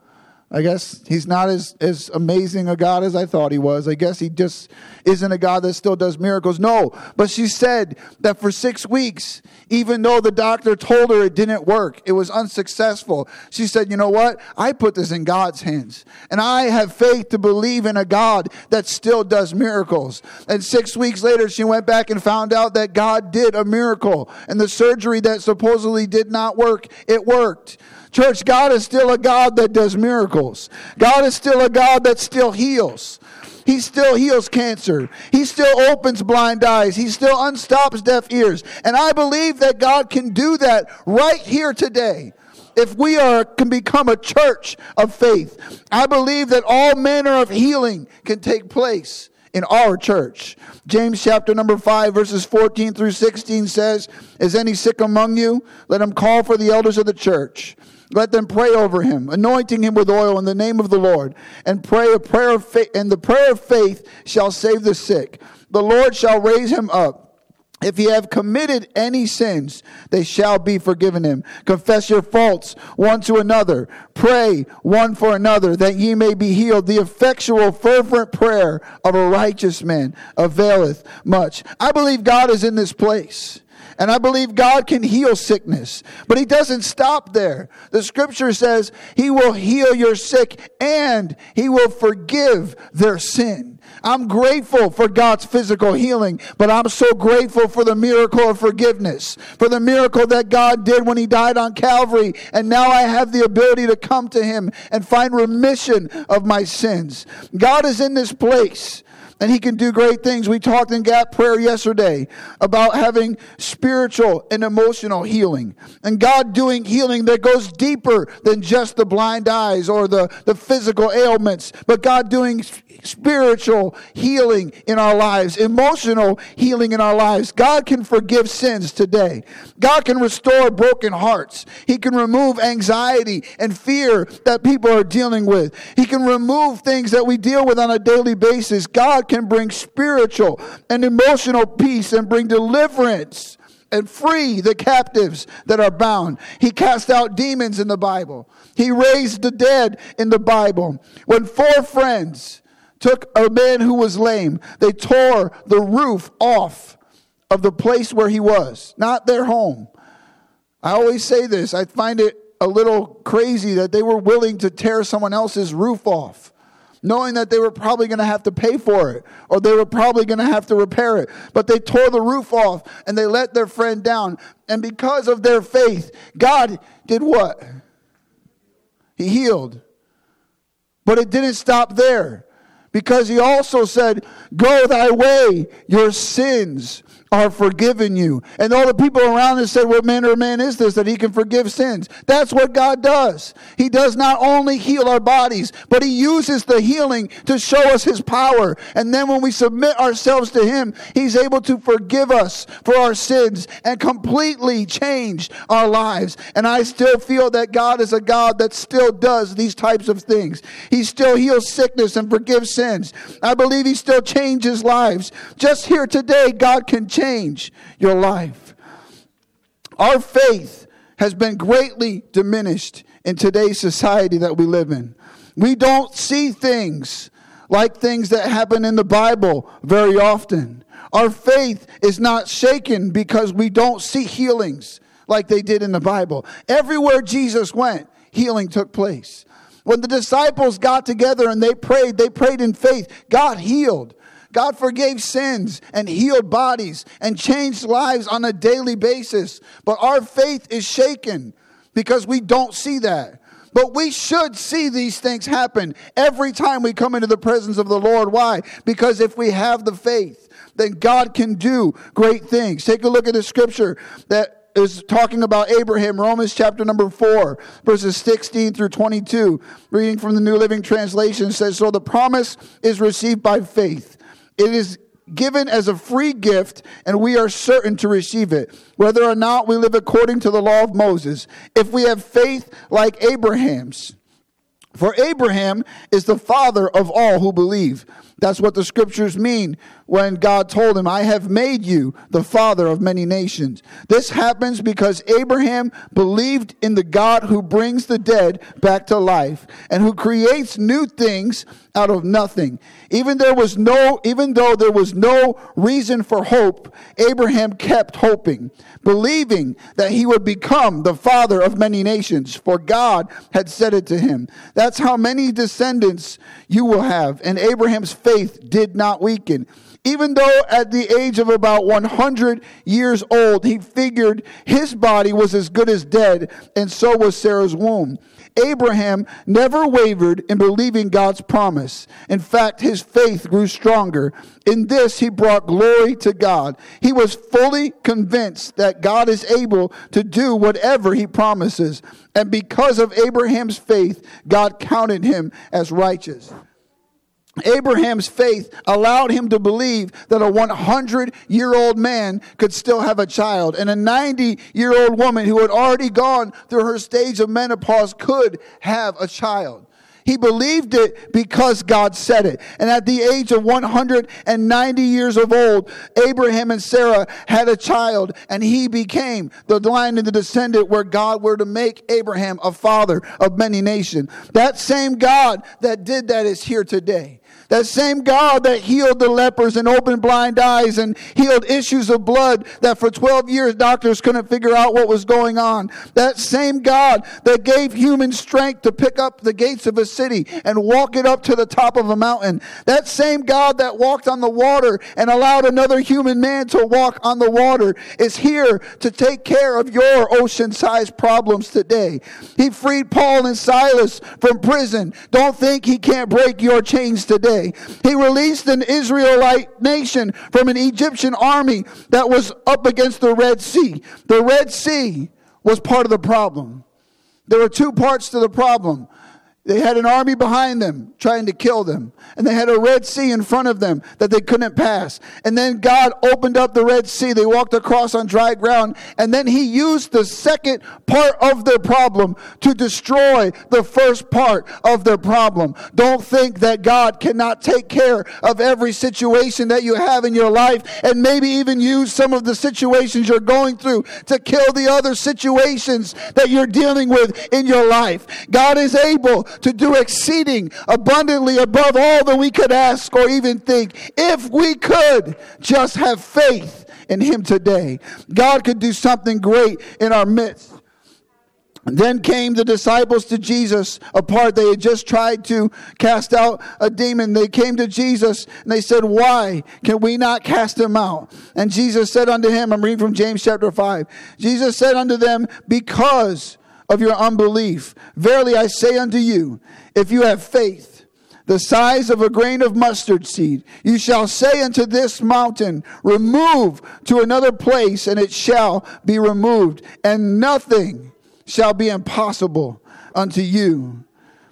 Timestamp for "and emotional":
114.50-115.22, 140.90-141.66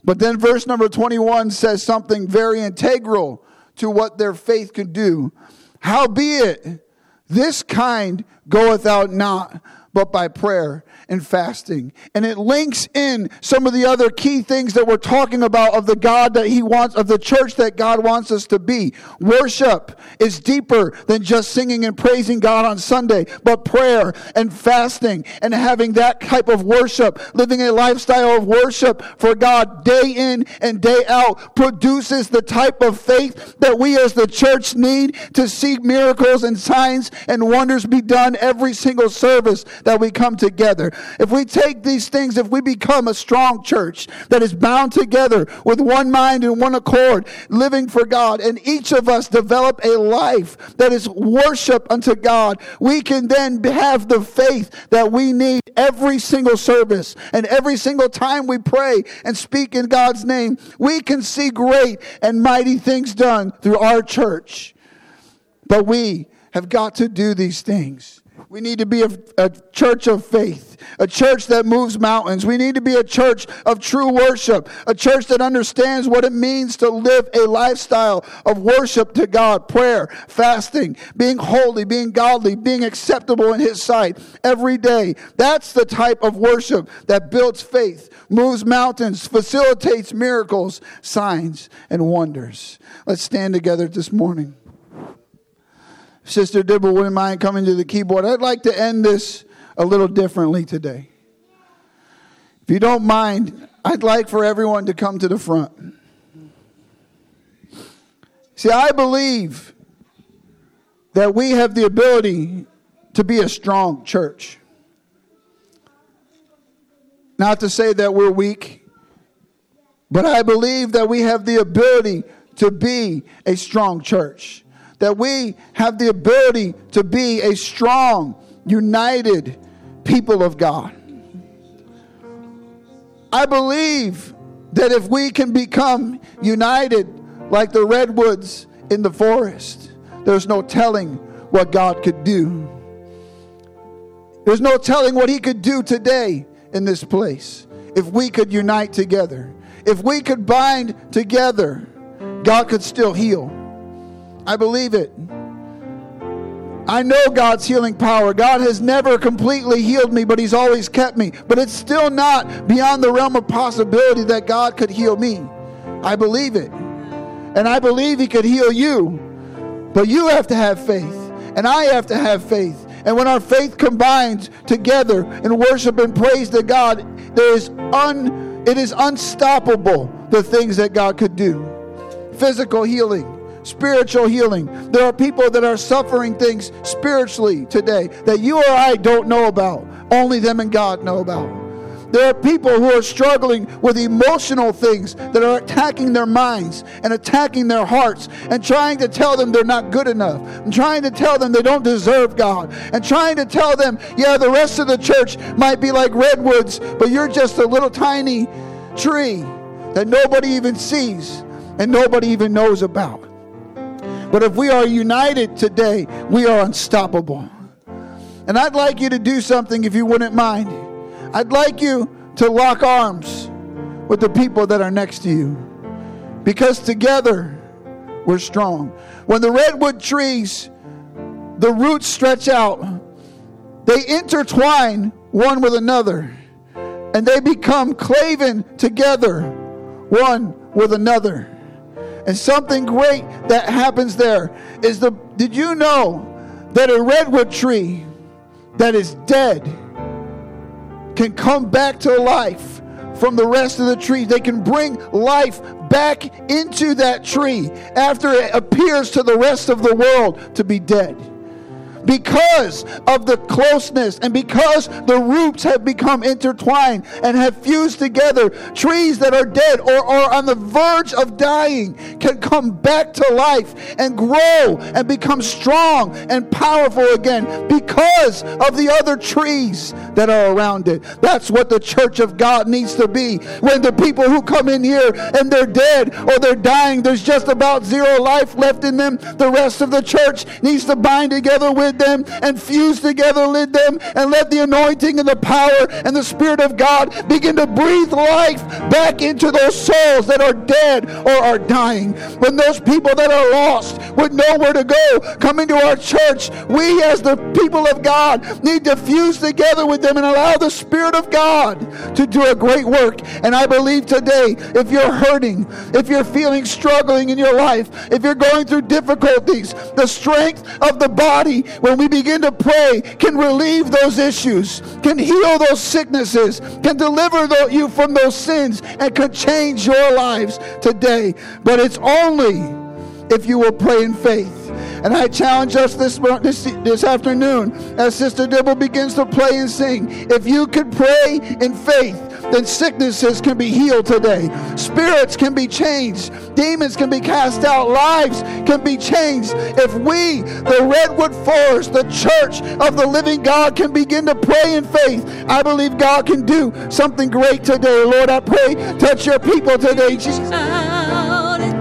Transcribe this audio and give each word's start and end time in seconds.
But 0.05 0.19
then 0.19 0.39
verse 0.39 0.67
number 0.67 0.89
21 0.89 1.51
says 1.51 1.83
something 1.83 2.27
very 2.27 2.61
integral 2.61 3.43
to 3.77 3.89
what 3.89 4.19
their 4.19 4.35
faith 4.35 4.75
could 4.75 4.93
do. 4.93 5.33
Howbeit, 5.81 6.87
this 7.29 7.63
kind 7.63 8.25
goeth 8.49 8.85
out 8.85 9.11
not 9.11 9.63
but 9.93 10.13
by 10.13 10.29
prayer 10.29 10.85
and 11.09 11.27
fasting. 11.27 11.93
And 12.15 12.25
it 12.25 12.39
links 12.39 12.89
in 12.95 13.29
some 13.41 13.67
of 13.67 13.73
the 13.73 13.85
other 13.85 14.11
key 14.11 14.43
things 14.43 14.75
that 14.75 14.87
we're 14.87 14.97
talking 14.97 15.43
about 15.43 15.75
of 15.75 15.87
the 15.87 15.97
God 15.97 16.35
that 16.35 16.47
He 16.47 16.63
wants, 16.63 16.95
of 16.95 17.07
the 17.07 17.19
church 17.19 17.57
that 17.57 17.77
God 17.77 18.03
wants 18.03 18.31
us 18.31 18.47
to 18.49 18.59
be. 18.59 18.95
Worship 19.21 19.99
is 20.19 20.41
deeper 20.41 20.97
than 21.07 21.23
just 21.23 21.53
singing 21.53 21.85
and 21.85 21.97
praising 21.97 22.41
God 22.41 22.65
on 22.65 22.79
Sunday, 22.79 23.27
but 23.45 23.65
prayer 23.65 24.13
and 24.35 24.53
fasting 24.53 25.25
and 25.43 25.53
having 25.53 25.93
that 25.93 26.21
type 26.21 26.49
of 26.49 26.63
worship, 26.63 27.35
living 27.35 27.63
a 27.63 27.73
lifestyle 27.73 28.37
of 28.37 28.47
worship 28.47 29.03
for 29.19 29.35
God 29.35 29.85
day 29.85 30.15
in 30.17 30.47
and 30.61 30.81
day 30.81 31.03
out 31.09 31.55
produces 31.55 32.29
the 32.29 32.43
type 32.43 32.81
of 32.83 33.01
faith 33.01 33.57
that 33.59 33.79
we 33.79 33.99
as 33.99 34.13
the 34.13 34.27
church 34.27 34.75
need 34.75 35.15
to 35.35 35.49
see 35.49 35.79
miracles 35.79 36.43
and 36.43 36.59
signs 36.59 37.11
and 37.29 37.49
wonders 37.49 37.87
be 37.87 38.01
done 38.01 38.37
every 38.41 38.73
single 38.73 39.11
service 39.11 39.65
that 39.85 40.01
we 40.01 40.11
come 40.11 40.37
together. 40.37 40.93
If 41.19 41.31
we 41.31 41.45
take 41.45 41.83
these 41.83 42.09
things, 42.09 42.37
if 42.39 42.49
we 42.49 42.61
become 42.61 43.09
a 43.09 43.15
strong 43.15 43.63
church 43.63 44.09
that 44.29 44.43
is 44.43 44.55
bound 44.55 44.93
together 44.93 45.47
with 45.65 45.81
one 45.81 46.11
mind 46.11 46.45
and 46.45 46.61
one 46.61 46.75
accord, 46.75 47.27
living 47.49 47.89
for 47.89 48.05
God, 48.05 48.41
and 48.41 48.61
each 48.67 48.93
of 48.93 49.09
us 49.09 49.29
develop 49.29 49.81
a 49.85 49.97
life 49.97 50.77
that 50.77 50.93
is 50.93 51.09
worship 51.09 51.87
unto 51.91 52.15
God, 52.15 52.61
we 52.81 53.03
can 53.03 53.29
then 53.29 53.63
have 53.65 54.09
the 54.09 54.21
faith 54.21 54.89
that 54.91 55.13
we 55.13 55.33
need 55.33 55.61
every 55.77 56.19
single 56.19 56.57
service 56.57 57.15
and 57.33 57.47
every 57.47 57.77
single 57.77 58.09
time 58.09 58.47
we 58.47 58.59
pray 58.59 59.03
and 59.25 59.37
speak 59.37 59.75
in 59.75 59.87
God's 59.87 60.25
name. 60.25 60.59
We 60.79 61.01
can 61.01 61.23
see 61.23 61.51
great 61.51 61.99
and 62.23 62.43
mighty 62.43 62.79
things 62.79 63.15
done 63.15 63.53
through 63.61 63.79
our 63.79 64.03
church. 64.03 64.75
But 65.67 65.87
we 65.87 66.27
have 66.53 66.69
got 66.69 66.95
to 66.97 67.09
do 67.09 67.35
these 67.35 67.63
things. 67.63 68.22
We 68.49 68.61
need 68.61 68.79
to 68.79 68.87
be 68.87 69.03
a, 69.03 69.09
a, 69.39 69.51
church 69.73 70.07
of 70.07 70.25
faith, 70.25 70.77
a 70.99 71.07
church 71.07 71.47
that 71.47 71.65
moves 71.65 71.99
mountains. 71.99 72.45
We 72.45 72.57
need 72.57 72.75
to 72.75 72.81
be 72.81 72.95
a 72.95 73.05
church 73.05 73.47
of 73.65 73.81
true 73.81 74.11
worship, 74.13 74.69
a 74.87 74.95
church 74.95 75.27
that 75.27 75.41
understands 75.41 76.09
what 76.09 76.25
it 76.25 76.33
means 76.33 76.77
to 76.79 76.91
live 76.91 77.29
a 77.35 77.47
lifestyle 77.47 78.25
of 78.45 78.59
worship 78.59 79.15
to 79.15 79.27
God, 79.27 79.69
prayer, 79.69 80.09
fasting, 80.29 80.97
being 81.17 81.39
holy, 81.39 81.85
being 81.85 82.11
godly, 82.11 82.55
being 82.55 82.85
acceptable 82.85 83.53
in 83.53 83.61
His 83.61 83.83
sight 83.83 84.19
every 84.45 84.79
day. 84.79 85.15
That's 85.37 85.73
the 85.73 85.85
type 85.85 86.23
of 86.23 86.37
worship 86.37 86.89
that 87.07 87.31
builds 87.31 87.63
faith, 87.63 88.11
moves 88.29 88.65
mountains, 88.65 89.27
facilitates 89.27 90.13
miracles, 90.13 90.81
signs, 91.01 91.71
and 91.89 92.07
wonders. 92.07 92.79
Let's 93.07 93.23
stand 93.23 93.55
together 93.55 93.89
this 93.89 94.13
morning. 94.13 94.55
Sister 96.25 96.63
Dibble 96.63 96.93
wouldn't 96.93 97.15
mind 97.15 97.41
coming 97.41 97.65
to 97.65 97.75
the 97.75 97.85
keyboard. 97.85 98.25
I'd 98.25 98.41
like 98.41 98.63
to 98.63 98.79
end 98.79 99.05
this 99.05 99.45
a 99.77 99.85
little 99.85 100.09
differently 100.09 100.65
today. 100.65 101.09
If 102.63 102.71
you 102.71 102.79
don't 102.79 103.05
mind, 103.05 103.69
I'd 103.85 104.03
like 104.03 104.29
for 104.29 104.45
everyone 104.45 104.87
to 104.87 104.95
come 104.95 105.19
to 105.19 105.29
the 105.29 105.39
front. 105.39 105.97
See, 108.55 108.71
I 108.71 108.93
believe 108.93 109.75
that 111.15 111.35
we 111.35 111.51
have 111.51 111.75
the 111.75 111.85
ability 111.85 112.67
to 113.15 113.25
be 113.25 113.41
a 113.41 113.49
strong 113.49 114.05
church. 114.05 114.59
Not 117.39 117.61
to 117.61 117.69
say 117.69 117.93
that 117.93 118.15
we're 118.15 118.31
weak, 118.31 118.87
but 120.11 120.25
I 120.25 120.43
believe 120.43 120.93
that 120.93 121.09
we 121.09 121.23
have 121.23 121.45
the 121.45 121.57
ability 121.57 122.23
to 122.57 122.71
be 122.71 123.25
a 123.45 123.57
strong 123.57 124.01
church 124.01 124.65
that 125.03 125.19
we 125.19 125.57
have 125.73 125.99
the 125.99 126.07
ability 126.07 126.75
to 126.93 127.03
be 127.03 127.41
a 127.41 127.57
strong, 127.57 128.37
united 128.65 129.59
people 130.05 130.45
of 130.45 130.57
God. 130.57 130.95
I 133.33 133.47
believe 133.47 134.33
that 134.75 134.93
if 134.93 135.09
we 135.09 135.33
can 135.33 135.53
become 135.53 136.21
united 136.41 137.09
like 137.51 137.73
the 137.73 137.85
redwoods 137.85 138.69
in 138.93 139.03
the 139.03 139.11
forest, 139.11 139.91
there's 140.25 140.47
no 140.47 140.63
telling 140.63 141.17
what 141.51 141.73
God 141.73 142.05
could 142.05 142.23
do. 142.23 142.71
There's 144.47 144.61
no 144.61 144.79
telling 144.79 145.17
what 145.17 145.29
He 145.29 145.41
could 145.41 145.63
do 145.63 145.83
today 145.83 146.47
in 146.73 146.85
this 146.85 147.03
place 147.03 147.67
if 147.97 148.07
we 148.07 148.31
could 148.31 148.53
unite 148.53 148.93
together. 148.93 149.53
If 149.85 150.05
we 150.05 150.21
could 150.21 150.47
bind 150.47 150.95
together, 151.11 151.89
God 152.45 152.69
could 152.69 152.85
still 152.85 153.13
heal. 153.13 153.62
I 154.47 154.57
believe 154.57 154.95
it. 154.95 155.13
I 156.89 157.03
know 157.05 157.29
God's 157.29 157.65
healing 157.65 157.95
power. 157.95 158.35
God 158.35 158.61
has 158.61 158.81
never 158.81 159.17
completely 159.17 159.83
healed 159.83 160.13
me, 160.13 160.25
but 160.25 160.39
He's 160.39 160.53
always 160.53 160.89
kept 160.89 161.17
me. 161.17 161.33
But 161.47 161.59
it's 161.59 161.73
still 161.73 162.11
not 162.11 162.67
beyond 162.67 163.05
the 163.05 163.13
realm 163.13 163.37
of 163.37 163.47
possibility 163.47 164.25
that 164.25 164.47
God 164.47 164.77
could 164.77 164.91
heal 164.91 165.17
me. 165.17 165.41
I 166.03 166.17
believe 166.17 166.57
it. 166.57 166.73
And 166.73 167.69
I 167.69 167.79
believe 167.79 168.19
He 168.19 168.27
could 168.27 168.45
heal 168.45 168.73
you. 168.73 169.91
But 169.95 170.09
you 170.09 170.29
have 170.29 170.49
to 170.49 170.57
have 170.57 170.85
faith. 170.85 171.15
And 171.55 171.69
I 171.69 171.85
have 171.85 172.07
to 172.07 172.17
have 172.17 172.43
faith. 172.43 172.87
And 173.05 173.17
when 173.17 173.29
our 173.29 173.41
faith 173.41 173.79
combines 173.79 174.51
together 174.67 175.25
in 175.45 175.57
worship 175.59 175.99
and 175.99 176.15
praise 176.15 176.51
to 176.51 176.63
God, 176.63 177.07
there 177.37 177.55
is 177.55 177.69
un, 177.93 178.65
it 178.67 178.77
is 178.77 178.93
unstoppable 178.97 180.13
the 180.31 180.43
things 180.43 180.77
that 180.79 180.95
God 180.95 181.17
could 181.17 181.37
do. 181.37 181.69
Physical 182.35 182.83
healing 182.83 183.42
spiritual 183.63 184.27
healing. 184.27 184.67
There 184.93 185.05
are 185.05 185.13
people 185.13 185.51
that 185.51 185.65
are 185.65 185.77
suffering 185.77 186.37
things 186.37 186.73
spiritually 186.83 187.67
today 187.67 188.09
that 188.27 188.41
you 188.41 188.59
or 188.59 188.71
I 188.71 188.97
don't 188.97 189.29
know 189.29 189.47
about. 189.47 189.87
Only 190.11 190.41
them 190.41 190.61
and 190.61 190.71
God 190.71 191.03
know 191.03 191.19
about. 191.19 191.63
There 192.13 192.29
are 192.29 192.35
people 192.35 192.71
who 192.71 192.93
are 192.93 193.01
struggling 193.01 193.67
with 193.81 193.97
emotional 193.97 194.75
things 194.75 195.15
that 195.15 195.43
are 195.43 195.57
attacking 195.57 196.13
their 196.13 196.27
minds 196.27 196.85
and 197.03 197.15
attacking 197.15 197.69
their 197.69 197.87
hearts 197.87 198.29
and 198.51 198.63
trying 198.63 198.99
to 198.99 199.09
tell 199.09 199.35
them 199.35 199.51
they're 199.51 199.65
not 199.65 199.91
good 199.91 200.07
enough 200.07 200.43
and 200.43 200.71
trying 200.73 201.03
to 201.05 201.11
tell 201.11 201.39
them 201.39 201.53
they 201.53 201.63
don't 201.63 201.83
deserve 201.83 202.37
God 202.37 202.71
and 202.93 203.03
trying 203.03 203.37
to 203.37 203.47
tell 203.47 203.77
them, 203.77 203.99
yeah, 204.19 204.37
the 204.37 204.51
rest 204.51 204.79
of 204.79 204.89
the 204.89 204.99
church 204.99 205.39
might 205.57 205.81
be 205.81 205.91
like 205.91 206.15
redwoods, 206.15 206.81
but 206.99 207.11
you're 207.11 207.29
just 207.29 207.57
a 207.57 207.67
little 207.67 207.91
tiny 207.91 208.47
tree 208.95 209.43
that 209.95 210.07
nobody 210.07 210.49
even 210.49 210.77
sees 210.77 211.41
and 211.79 211.91
nobody 211.91 212.29
even 212.29 212.53
knows 212.53 212.83
about. 212.83 213.32
But 214.33 214.43
if 214.43 214.57
we 214.57 214.71
are 214.71 214.87
united 214.87 215.59
today, 215.59 216.07
we 216.31 216.47
are 216.47 216.65
unstoppable. 216.65 217.47
And 218.47 218.59
I'd 218.59 218.75
like 218.75 218.99
you 218.99 219.11
to 219.11 219.19
do 219.19 219.43
something 219.43 219.85
if 219.85 219.95
you 219.95 220.07
wouldn't 220.07 220.35
mind. 220.35 220.71
I'd 221.35 221.53
like 221.53 221.83
you 221.83 222.11
to 222.37 222.51
lock 222.51 222.83
arms 222.83 223.51
with 224.09 224.21
the 224.21 224.31
people 224.31 224.67
that 224.69 224.81
are 224.81 224.91
next 224.91 225.19
to 225.25 225.29
you. 225.29 225.55
Because 226.45 226.79
together 226.79 227.59
we're 228.25 228.39
strong. 228.39 228.89
When 229.27 229.43
the 229.43 229.51
redwood 229.51 230.01
trees, 230.01 230.71
the 231.59 231.71
roots 231.71 232.07
stretch 232.07 232.49
out, 232.49 232.81
they 233.85 234.07
intertwine 234.09 235.13
one 235.31 235.61
with 235.61 235.75
another, 235.75 236.35
and 236.75 237.27
they 237.27 237.39
become 237.41 237.93
claven 237.93 238.79
together 238.79 239.43
one 240.09 240.73
with 240.73 240.95
another. 240.95 241.52
And 242.27 242.37
something 242.37 242.87
great 242.87 243.25
that 243.49 243.69
happens 243.69 244.17
there 244.17 244.55
is 244.83 245.01
the 245.01 245.11
did 245.37 245.55
you 245.57 245.75
know 245.75 246.29
that 246.73 246.91
a 246.91 247.03
redwood 247.03 247.51
tree 247.51 248.05
that 248.77 248.95
is 248.95 249.15
dead 249.27 249.65
can 251.17 251.33
come 251.33 251.69
back 251.69 251.99
to 252.01 252.17
life 252.17 252.81
from 253.17 253.37
the 253.37 253.47
rest 253.47 253.81
of 253.81 253.87
the 253.87 253.97
trees? 253.97 254.29
They 254.29 254.41
can 254.41 254.63
bring 254.63 254.97
life 255.11 255.61
back 255.89 256.51
into 256.51 256.95
that 256.95 257.25
tree 257.25 257.71
after 257.97 258.33
it 258.33 258.55
appears 258.55 259.11
to 259.13 259.23
the 259.23 259.37
rest 259.37 259.69
of 259.69 259.83
the 259.83 259.95
world 259.95 260.55
to 260.55 260.65
be 260.65 260.79
dead. 260.79 261.17
Because 262.05 262.85
of 263.07 263.27
the 263.27 263.37
closeness 263.49 264.19
and 264.19 264.33
because 264.33 264.89
the 265.07 265.19
roots 265.19 265.63
have 265.63 265.85
become 265.85 266.23
intertwined 266.23 267.05
and 267.23 267.37
have 267.37 267.57
fused 267.59 267.99
together, 267.99 268.51
trees 268.75 269.19
that 269.19 269.35
are 269.35 269.45
dead 269.45 269.81
or 269.81 270.07
are 270.07 270.33
on 270.33 270.47
the 270.47 270.55
verge 270.55 271.13
of 271.15 271.37
dying 271.37 271.95
can 272.19 272.41
come 272.41 272.71
back 272.71 273.13
to 273.13 273.35
life 273.35 273.75
and 273.99 274.17
grow 274.17 274.79
and 274.95 275.07
become 275.07 275.43
strong 275.43 276.15
and 276.31 276.51
powerful 276.51 277.07
again 277.15 277.69
because 277.69 278.43
of 278.43 278.77
the 278.77 278.89
other 279.01 279.17
trees 279.17 279.93
that 280.15 280.31
are 280.31 280.53
around 280.55 280.89
it. 280.89 281.03
That's 281.21 281.51
what 281.51 281.69
the 281.69 281.81
church 281.81 282.21
of 282.21 282.37
God 282.37 282.69
needs 282.69 282.95
to 282.97 283.09
be. 283.09 283.37
When 283.61 283.83
the 283.83 283.93
people 283.93 284.25
who 284.25 284.43
come 284.43 284.69
in 284.69 284.85
here 284.85 285.13
and 285.15 285.51
they're 285.51 285.67
dead 285.67 286.15
or 286.29 286.39
they're 286.39 286.55
dying, 286.55 287.03
there's 287.03 287.23
just 287.23 287.49
about 287.49 287.85
zero 287.85 288.21
life 288.21 288.55
left 288.57 288.85
in 288.85 288.97
them. 288.97 289.17
The 289.17 289.51
rest 289.51 289.81
of 289.81 289.91
the 289.91 290.03
church 290.03 290.45
needs 290.63 290.85
to 290.87 290.97
bind 290.97 291.31
together 291.31 291.73
with 291.73 291.92
them 291.99 292.25
and 292.43 292.61
fuse 292.61 293.01
together 293.01 293.49
with 293.49 293.73
them 293.73 293.99
and 294.15 294.31
let 294.31 294.51
the 294.51 294.61
anointing 294.61 295.19
and 295.19 295.29
the 295.29 295.37
power 295.37 295.89
and 296.05 296.15
the 296.15 296.23
Spirit 296.23 296.61
of 296.61 296.77
God 296.77 297.29
begin 297.29 297.57
to 297.57 297.67
breathe 297.67 298.13
life 298.13 298.67
back 298.91 299.23
into 299.23 299.51
those 299.51 299.75
souls 299.75 300.27
that 300.27 300.41
are 300.41 300.53
dead 300.53 301.09
or 301.27 301.33
are 301.33 301.59
dying. 301.59 302.13
When 302.41 302.57
those 302.57 302.81
people 302.81 303.15
that 303.15 303.31
are 303.31 303.51
lost 303.51 303.99
with 304.17 304.33
nowhere 304.33 304.73
to 304.73 304.85
go 304.85 305.37
come 305.39 305.59
into 305.59 305.75
our 305.75 305.97
church, 305.97 306.51
we 306.69 307.03
as 307.03 307.23
the 307.23 307.37
people 307.55 307.87
of 307.87 308.03
God 308.03 308.65
need 308.65 308.85
to 308.85 308.97
fuse 308.97 309.39
together 309.39 309.87
with 309.87 310.03
them 310.03 310.17
and 310.17 310.27
allow 310.27 310.57
the 310.57 310.71
Spirit 310.71 311.15
of 311.15 311.31
God 311.31 311.81
to 312.17 312.27
do 312.27 312.47
a 312.47 312.55
great 312.55 312.85
work. 312.85 313.21
And 313.45 313.55
I 313.55 313.67
believe 313.67 314.07
today, 314.07 314.57
if 314.75 314.91
you're 314.91 315.13
hurting, 315.13 315.67
if 315.95 316.09
you're 316.09 316.25
feeling 316.25 316.65
struggling 316.65 317.31
in 317.31 317.39
your 317.39 317.55
life, 317.55 317.91
if 318.13 318.23
you're 318.23 318.35
going 318.35 318.67
through 318.67 318.83
difficulties, 318.83 319.75
the 319.95 320.07
strength 320.07 320.63
of 320.83 320.99
the 320.99 321.09
body, 321.09 321.65
when 321.83 321.99
we 321.99 322.07
begin 322.07 322.41
to 322.43 322.53
pray, 322.53 323.03
can 323.19 323.37
relieve 323.37 323.91
those 323.91 324.17
issues, 324.17 324.83
can 325.03 325.19
heal 325.19 325.59
those 325.59 325.81
sicknesses, 325.81 326.61
can 326.83 326.97
deliver 326.97 327.69
you 327.71 327.89
from 327.89 328.15
those 328.15 328.37
sins, 328.37 328.83
and 328.83 329.13
can 329.15 329.33
change 329.33 329.85
your 329.85 330.13
lives 330.13 330.59
today. 330.81 331.35
But 331.65 331.81
it's 331.81 331.99
only 331.99 332.61
if 333.35 333.47
you 333.47 333.59
will 333.59 333.73
pray 333.73 334.05
in 334.05 334.15
faith. 334.15 334.71
And 335.03 335.13
I 335.13 335.27
challenge 335.27 335.75
us 335.75 335.95
this, 335.95 336.19
this, 336.43 336.63
this 336.85 337.03
afternoon 337.03 337.73
as 337.99 338.15
Sister 338.15 338.47
Dibble 338.47 338.77
begins 338.77 339.15
to 339.15 339.27
play 339.27 339.59
and 339.59 339.69
sing. 339.69 340.07
If 340.31 340.47
you 340.47 340.69
could 340.69 340.93
pray 340.93 341.41
in 341.61 341.75
faith, 341.75 342.32
then 342.51 342.67
sicknesses 342.67 343.41
can 343.41 343.57
be 343.57 343.69
healed 343.71 344.07
today. 344.07 344.49
Spirits 344.77 345.37
can 345.37 345.55
be 345.55 345.67
changed. 345.67 346.33
Demons 346.55 346.97
can 346.97 347.11
be 347.11 347.21
cast 347.21 347.65
out. 347.65 347.89
Lives 347.89 348.43
can 348.67 348.83
be 348.83 348.97
changed. 348.97 349.53
If 349.55 349.95
we, 349.95 350.43
the 350.43 350.89
Redwood 350.91 351.35
Forest, 351.45 351.93
the 351.93 352.05
church 352.05 352.61
of 352.81 352.97
the 352.97 353.07
living 353.07 353.43
God, 353.43 353.77
can 353.77 353.93
begin 353.93 354.27
to 354.27 354.35
pray 354.35 354.75
in 354.75 354.85
faith, 354.85 355.25
I 355.49 355.63
believe 355.63 355.99
God 355.99 356.27
can 356.27 356.45
do 356.45 356.73
something 356.91 357.31
great 357.31 357.65
today. 357.65 358.05
Lord, 358.05 358.31
I 358.31 358.41
pray, 358.41 358.75
touch 358.99 359.27
your 359.27 359.39
people 359.39 359.79
today, 359.79 360.17
Jesus. 360.17 361.02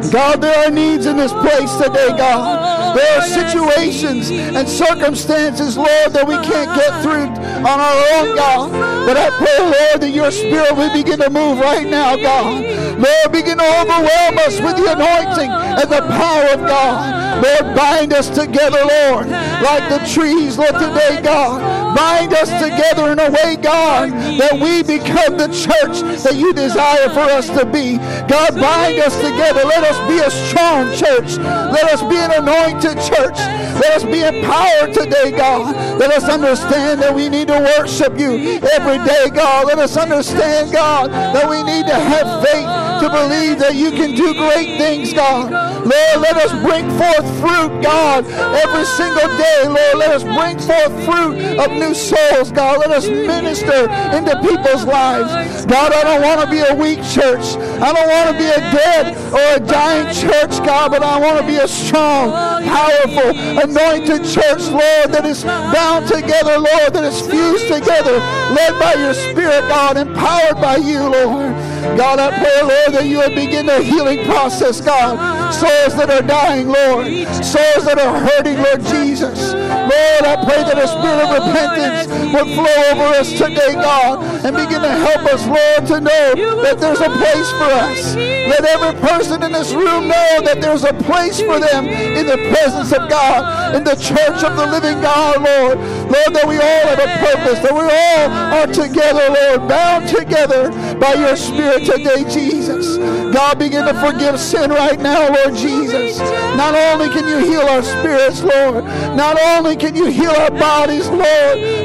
God, 0.10 0.42
there 0.42 0.68
are 0.68 0.72
needs 0.72 1.06
in 1.06 1.18
this 1.18 1.34
place 1.34 1.72
today, 1.78 2.10
God. 2.18 2.96
There 2.96 3.20
are 3.20 3.22
situations 3.22 4.30
and 4.32 4.68
circumstances, 4.68 5.78
Lord, 5.78 6.12
that 6.14 6.28
we 6.28 6.36
can't 6.36 6.76
get 6.76 7.02
through 7.04 7.30
on 7.62 7.80
our 7.80 8.04
own, 8.18 8.36
God. 8.36 8.72
But 9.06 9.18
I 9.18 9.30
pray, 9.38 9.60
Lord, 9.60 10.02
that 10.02 10.12
your 10.12 10.32
spirit 10.32 10.76
will 10.76 10.92
begin 10.92 11.20
to 11.20 11.30
move 11.30 11.60
right 11.60 11.88
now, 11.88 12.16
God. 12.16 12.64
Lord, 13.00 13.32
begin 13.32 13.58
to 13.58 13.68
overwhelm 13.82 14.38
us 14.40 14.60
with 14.60 14.76
the 14.76 14.92
anointing 14.92 15.50
and 15.50 15.90
the 15.90 16.02
power 16.02 16.54
of 16.54 16.60
God. 16.68 17.22
Lord, 17.42 17.76
bind 17.76 18.14
us 18.14 18.30
together, 18.30 18.86
Lord, 18.86 19.28
like 19.28 19.90
the 19.90 20.06
trees, 20.14 20.58
Lord, 20.58 20.74
today, 20.74 21.22
God. 21.24 21.82
Bind 21.96 22.34
us 22.34 22.50
together 22.62 23.12
in 23.12 23.20
a 23.20 23.32
way, 23.32 23.58
God, 23.58 24.12
that 24.12 24.54
we 24.54 24.84
become 24.84 25.38
the 25.38 25.48
church 25.48 26.06
that 26.24 26.36
you 26.36 26.54
desire 26.54 27.10
for 27.10 27.26
us 27.26 27.48
to 27.50 27.66
be. 27.66 27.98
God, 28.30 28.56
bind 28.56 29.00
us 29.00 29.16
together. 29.18 29.66
Let 29.66 29.84
us 29.84 29.91
be 30.08 30.20
a 30.20 30.30
strong 30.30 30.88
church. 30.96 31.38
Let 31.38 31.90
us 31.92 32.02
be 32.02 32.18
an 32.18 32.32
anointed 32.32 32.98
church. 33.02 33.38
Let 33.82 33.92
us 33.94 34.04
be 34.04 34.22
empowered 34.24 34.94
today, 34.94 35.32
God. 35.32 35.76
Let 36.00 36.12
us 36.12 36.30
understand 36.30 37.02
that 37.02 37.14
we 37.14 37.30
need 37.30 37.48
to 37.48 37.60
worship 37.78 38.20
you 38.20 38.60
every 38.74 38.98
day, 39.06 39.30
God. 39.34 39.68
Let 39.68 39.80
us 39.80 39.98
understand, 39.98 40.72
God, 40.72 41.12
that 41.12 41.50
we 41.50 41.64
need 41.64 41.88
to 41.88 41.96
have 41.96 42.44
faith 42.46 42.70
to 43.02 43.10
believe 43.10 43.58
that 43.58 43.74
you 43.74 43.90
can 43.90 44.14
do 44.14 44.34
great 44.36 44.78
things, 44.78 45.14
God. 45.14 45.52
Lord, 45.82 46.18
let 46.22 46.38
us 46.38 46.52
bring 46.62 46.86
forth 47.02 47.26
fruit, 47.42 47.82
God, 47.82 48.26
every 48.62 48.86
single 48.86 49.28
day. 49.38 49.66
Lord, 49.66 49.98
let 49.98 50.12
us 50.14 50.24
bring 50.24 50.60
forth 50.62 50.94
fruit 51.06 51.58
of 51.58 51.72
new 51.72 51.96
souls, 51.96 52.52
God. 52.52 52.78
Let 52.80 52.92
us 52.92 53.08
minister 53.08 53.90
into 54.14 54.38
people's 54.46 54.86
lives. 54.86 55.66
God, 55.66 55.92
I 55.94 56.04
don't 56.04 56.22
want 56.22 56.42
to 56.42 56.48
be 56.50 56.62
a 56.62 56.76
weak 56.76 57.02
church. 57.10 57.58
I 57.82 57.90
don't 57.90 58.10
want 58.14 58.30
to 58.30 58.38
be 58.38 58.46
a 58.46 58.62
dead 58.70 59.18
or 59.34 59.58
a 59.58 59.60
dying 59.60 59.81
church, 60.14 60.64
God, 60.66 60.92
but 60.92 61.04
I 61.04 61.20
want 61.20 61.40
to 61.40 61.46
be 61.48 61.58
a 61.58 61.68
strong, 61.68 62.32
powerful, 62.64 63.32
anointed 63.60 64.24
church, 64.26 64.64
Lord, 64.70 65.12
that 65.14 65.26
is 65.26 65.44
bound 65.44 66.08
together, 66.08 66.58
Lord, 66.58 66.94
that 66.94 67.04
is 67.04 67.22
fused 67.22 67.68
together, 67.68 68.18
led 68.54 68.80
by 68.80 68.94
your 68.96 69.14
Spirit, 69.14 69.68
God, 69.68 69.98
empowered 69.98 70.62
by 70.62 70.78
you, 70.78 71.00
Lord. 71.00 71.52
God, 71.82 72.20
I 72.20 72.30
pray, 72.38 72.62
Lord, 72.62 72.94
that 72.94 73.06
you 73.06 73.18
would 73.18 73.36
begin 73.36 73.66
the 73.66 73.82
healing 73.82 74.24
process, 74.26 74.82
God. 74.82 75.18
Souls 75.52 75.96
that 75.98 76.10
are 76.10 76.22
dying, 76.22 76.68
Lord. 76.68 77.08
Souls 77.42 77.86
that 77.86 77.98
are 77.98 78.20
hurting, 78.20 78.58
Lord 78.58 78.82
Jesus. 78.86 79.54
Lord, 79.54 80.24
I 80.24 80.38
pray 80.46 80.62
that 80.62 80.78
a 80.78 80.88
spirit 80.88 81.26
of 81.26 81.30
repentance 81.42 82.08
would 82.34 82.50
flow 82.54 82.80
over 82.94 83.18
us 83.18 83.30
today, 83.34 83.74
God, 83.74 84.22
and 84.46 84.56
begin 84.56 84.82
to 84.82 84.94
help 84.94 85.26
us, 85.26 85.42
Lord, 85.48 85.88
to 85.88 85.98
know 86.02 86.62
that 86.62 86.80
there's 86.80 87.02
a 87.02 87.10
place 87.10 87.50
for 87.58 87.70
us. 87.90 88.16
Let 88.16 88.66
every 88.66 89.00
person 89.02 89.44
in 89.44 89.52
this 89.52 89.74
room 89.74 90.08
know 90.08 90.42
that 90.46 90.62
there's 90.62 90.84
a 90.84 90.94
place 90.94 91.42
for 91.42 91.60
them 91.60 91.88
in 91.88 92.28
the 92.28 92.38
presence 92.52 92.92
of 92.92 93.10
God, 93.10 93.76
in 93.76 93.84
the 93.84 93.96
church 93.96 94.44
of 94.44 94.56
the 94.56 94.68
living 94.68 95.02
God, 95.02 95.42
Lord. 95.42 95.78
Lord, 96.12 96.32
that 96.36 96.46
we 96.48 96.58
all 96.58 96.86
have 96.92 97.00
a 97.00 97.12
purpose, 97.24 97.60
that 97.60 97.74
we 97.74 97.88
all 97.88 98.28
are 98.60 98.68
together, 98.68 99.30
Lord, 99.30 99.68
bound 99.68 100.08
together 100.10 100.70
by 101.00 101.14
your 101.14 101.36
Spirit 101.36 101.71
today, 101.80 102.24
Jesus. 102.30 102.98
God, 103.34 103.60
begin 103.60 103.86
to 103.86 103.94
forgive 104.00 104.40
sin 104.40 104.72
right 104.72 105.00
now, 105.00 105.34
Lord 105.34 105.56
Jesus. 105.56 106.20
Not 106.58 106.76
only 106.76 107.10
can 107.10 107.28
you 107.28 107.40
heal 107.40 107.62
our 107.62 107.82
spirits, 107.82 108.42
Lord, 108.44 108.84
not 109.16 109.40
only 109.40 109.76
can 109.76 109.96
you 109.96 110.06
heal 110.06 110.32
our 110.32 110.52
bodies, 110.52 111.08
Lord, 111.08 111.22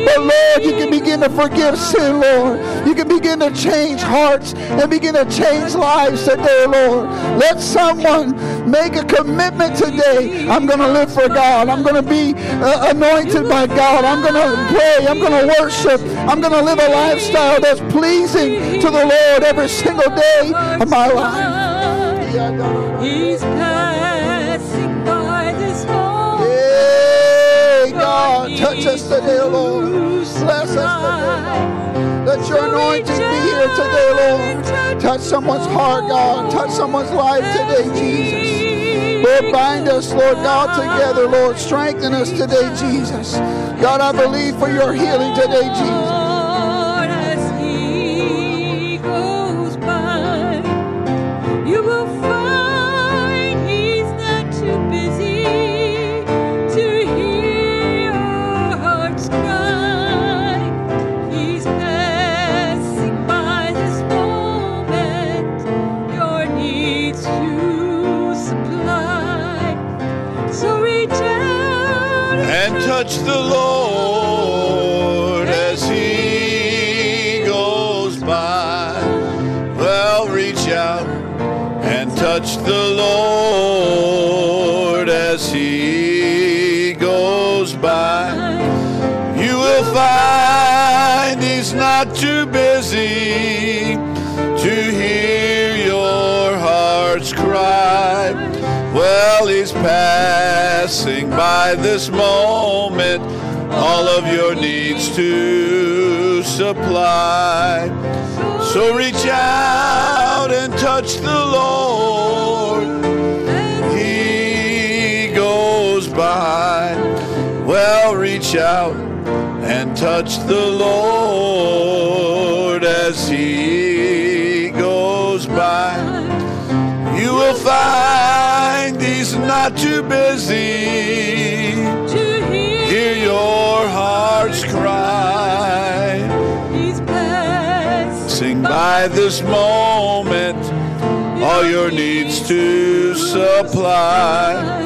but 0.04 0.18
Lord, 0.18 0.62
you 0.62 0.72
can 0.72 0.90
begin 0.90 1.20
to 1.20 1.30
forgive 1.30 1.78
sin, 1.78 2.20
Lord. 2.20 2.58
You 2.86 2.94
can 2.94 3.08
begin 3.08 3.40
to 3.40 3.52
change 3.52 4.00
hearts 4.00 4.54
and 4.54 4.90
begin 4.90 5.14
to 5.14 5.24
change 5.24 5.74
lives 5.74 6.24
today, 6.24 6.66
Lord. 6.66 7.08
Let 7.38 7.60
someone 7.60 8.70
make 8.70 8.96
a 8.96 9.04
commitment 9.04 9.76
today. 9.76 10.48
I'm 10.48 10.66
going 10.66 10.80
to 10.80 10.88
live 10.88 11.12
for 11.12 11.28
God. 11.28 11.68
I'm 11.68 11.82
going 11.82 11.94
to 11.94 12.02
be 12.02 12.34
uh, 12.36 12.90
anointed 12.90 13.48
by 13.48 13.66
God. 13.66 14.04
I'm 14.04 14.22
going 14.22 14.34
to 14.34 14.74
pray. 14.74 15.06
I'm 15.06 15.18
going 15.18 15.46
to 15.46 15.60
worship. 15.60 16.00
I'm 16.28 16.40
going 16.40 16.52
to 16.52 16.62
live 16.62 16.78
a 16.78 16.88
lifestyle 16.88 17.60
that's 17.60 17.80
pleasing 17.92 18.80
to 18.80 18.90
the 18.90 19.04
Lord 19.04 19.44
every 19.44 19.68
single 19.76 20.14
day 20.16 20.52
of 20.80 20.88
my 20.88 21.08
life. 21.08 22.32
He's 23.02 23.40
passing 23.42 25.04
by 25.04 25.52
this 25.58 25.84
moment. 25.84 26.50
Hey, 26.50 27.92
God, 27.92 28.56
touch 28.56 28.86
us 28.86 29.02
today, 29.02 29.42
Lord. 29.42 29.84
Bless 29.86 30.76
us 30.76 30.92
today. 31.02 32.24
Let 32.24 32.48
your 32.48 32.66
anointing 32.66 33.16
be 33.16 33.38
here 33.48 33.68
today, 33.76 34.10
Lord. 34.16 35.00
Touch 35.00 35.20
someone's 35.20 35.66
heart, 35.66 36.08
God. 36.08 36.50
Touch 36.50 36.70
someone's 36.70 37.10
life 37.10 37.44
today, 37.52 37.84
Jesus. 37.98 39.26
Lord, 39.26 39.52
bind 39.52 39.88
us, 39.88 40.10
Lord 40.12 40.36
God, 40.36 40.74
together, 40.74 41.28
Lord. 41.28 41.58
Strengthen 41.58 42.14
us 42.14 42.30
today, 42.30 42.74
Jesus. 42.80 43.34
God, 43.80 44.00
I 44.00 44.12
believe 44.12 44.56
for 44.58 44.70
your 44.70 44.94
healing 44.94 45.34
today, 45.34 45.68
Jesus. 45.68 46.25
as 85.36 85.52
he 85.52 86.94
goes 86.94 87.74
by. 87.74 88.32
You 89.36 89.54
will 89.58 89.84
find 89.92 91.42
he's 91.42 91.74
not 91.74 92.14
too 92.16 92.46
busy 92.46 93.96
to 94.64 94.74
hear 95.00 95.76
your 95.76 96.56
heart's 96.56 97.34
cry. 97.34 98.32
Well, 98.94 99.46
he's 99.46 99.72
passing 99.72 101.28
by 101.28 101.74
this 101.74 102.08
moment, 102.08 103.22
all 103.72 104.08
of 104.08 104.32
your 104.32 104.54
needs 104.54 105.14
to 105.16 106.42
supply. 106.44 107.88
So 108.72 108.96
reach 108.96 109.26
out 109.26 110.50
and 110.50 110.72
touch 110.78 111.16
the 111.16 111.40
Lord 111.58 113.05
by. 116.26 116.94
Well, 117.64 118.16
reach 118.16 118.56
out 118.56 118.96
and 119.74 119.96
touch 119.96 120.30
the 120.52 120.66
Lord 120.86 122.82
as 122.84 123.28
he 123.28 124.70
goes 124.70 125.46
by. 125.46 125.92
You 127.20 127.30
will 127.40 127.58
find 127.72 129.00
he's 129.00 129.32
not 129.52 129.70
too 129.76 130.02
busy. 130.02 131.74
to 132.14 132.24
hear 132.90 133.14
your 133.30 133.76
heart's 133.98 134.64
cry. 134.64 135.14
Sing 138.38 138.62
by 138.62 139.08
this 139.08 139.36
moment 139.42 140.62
all 141.46 141.64
your 141.64 141.90
needs 141.90 142.36
to 142.48 143.14
supply. 143.14 144.85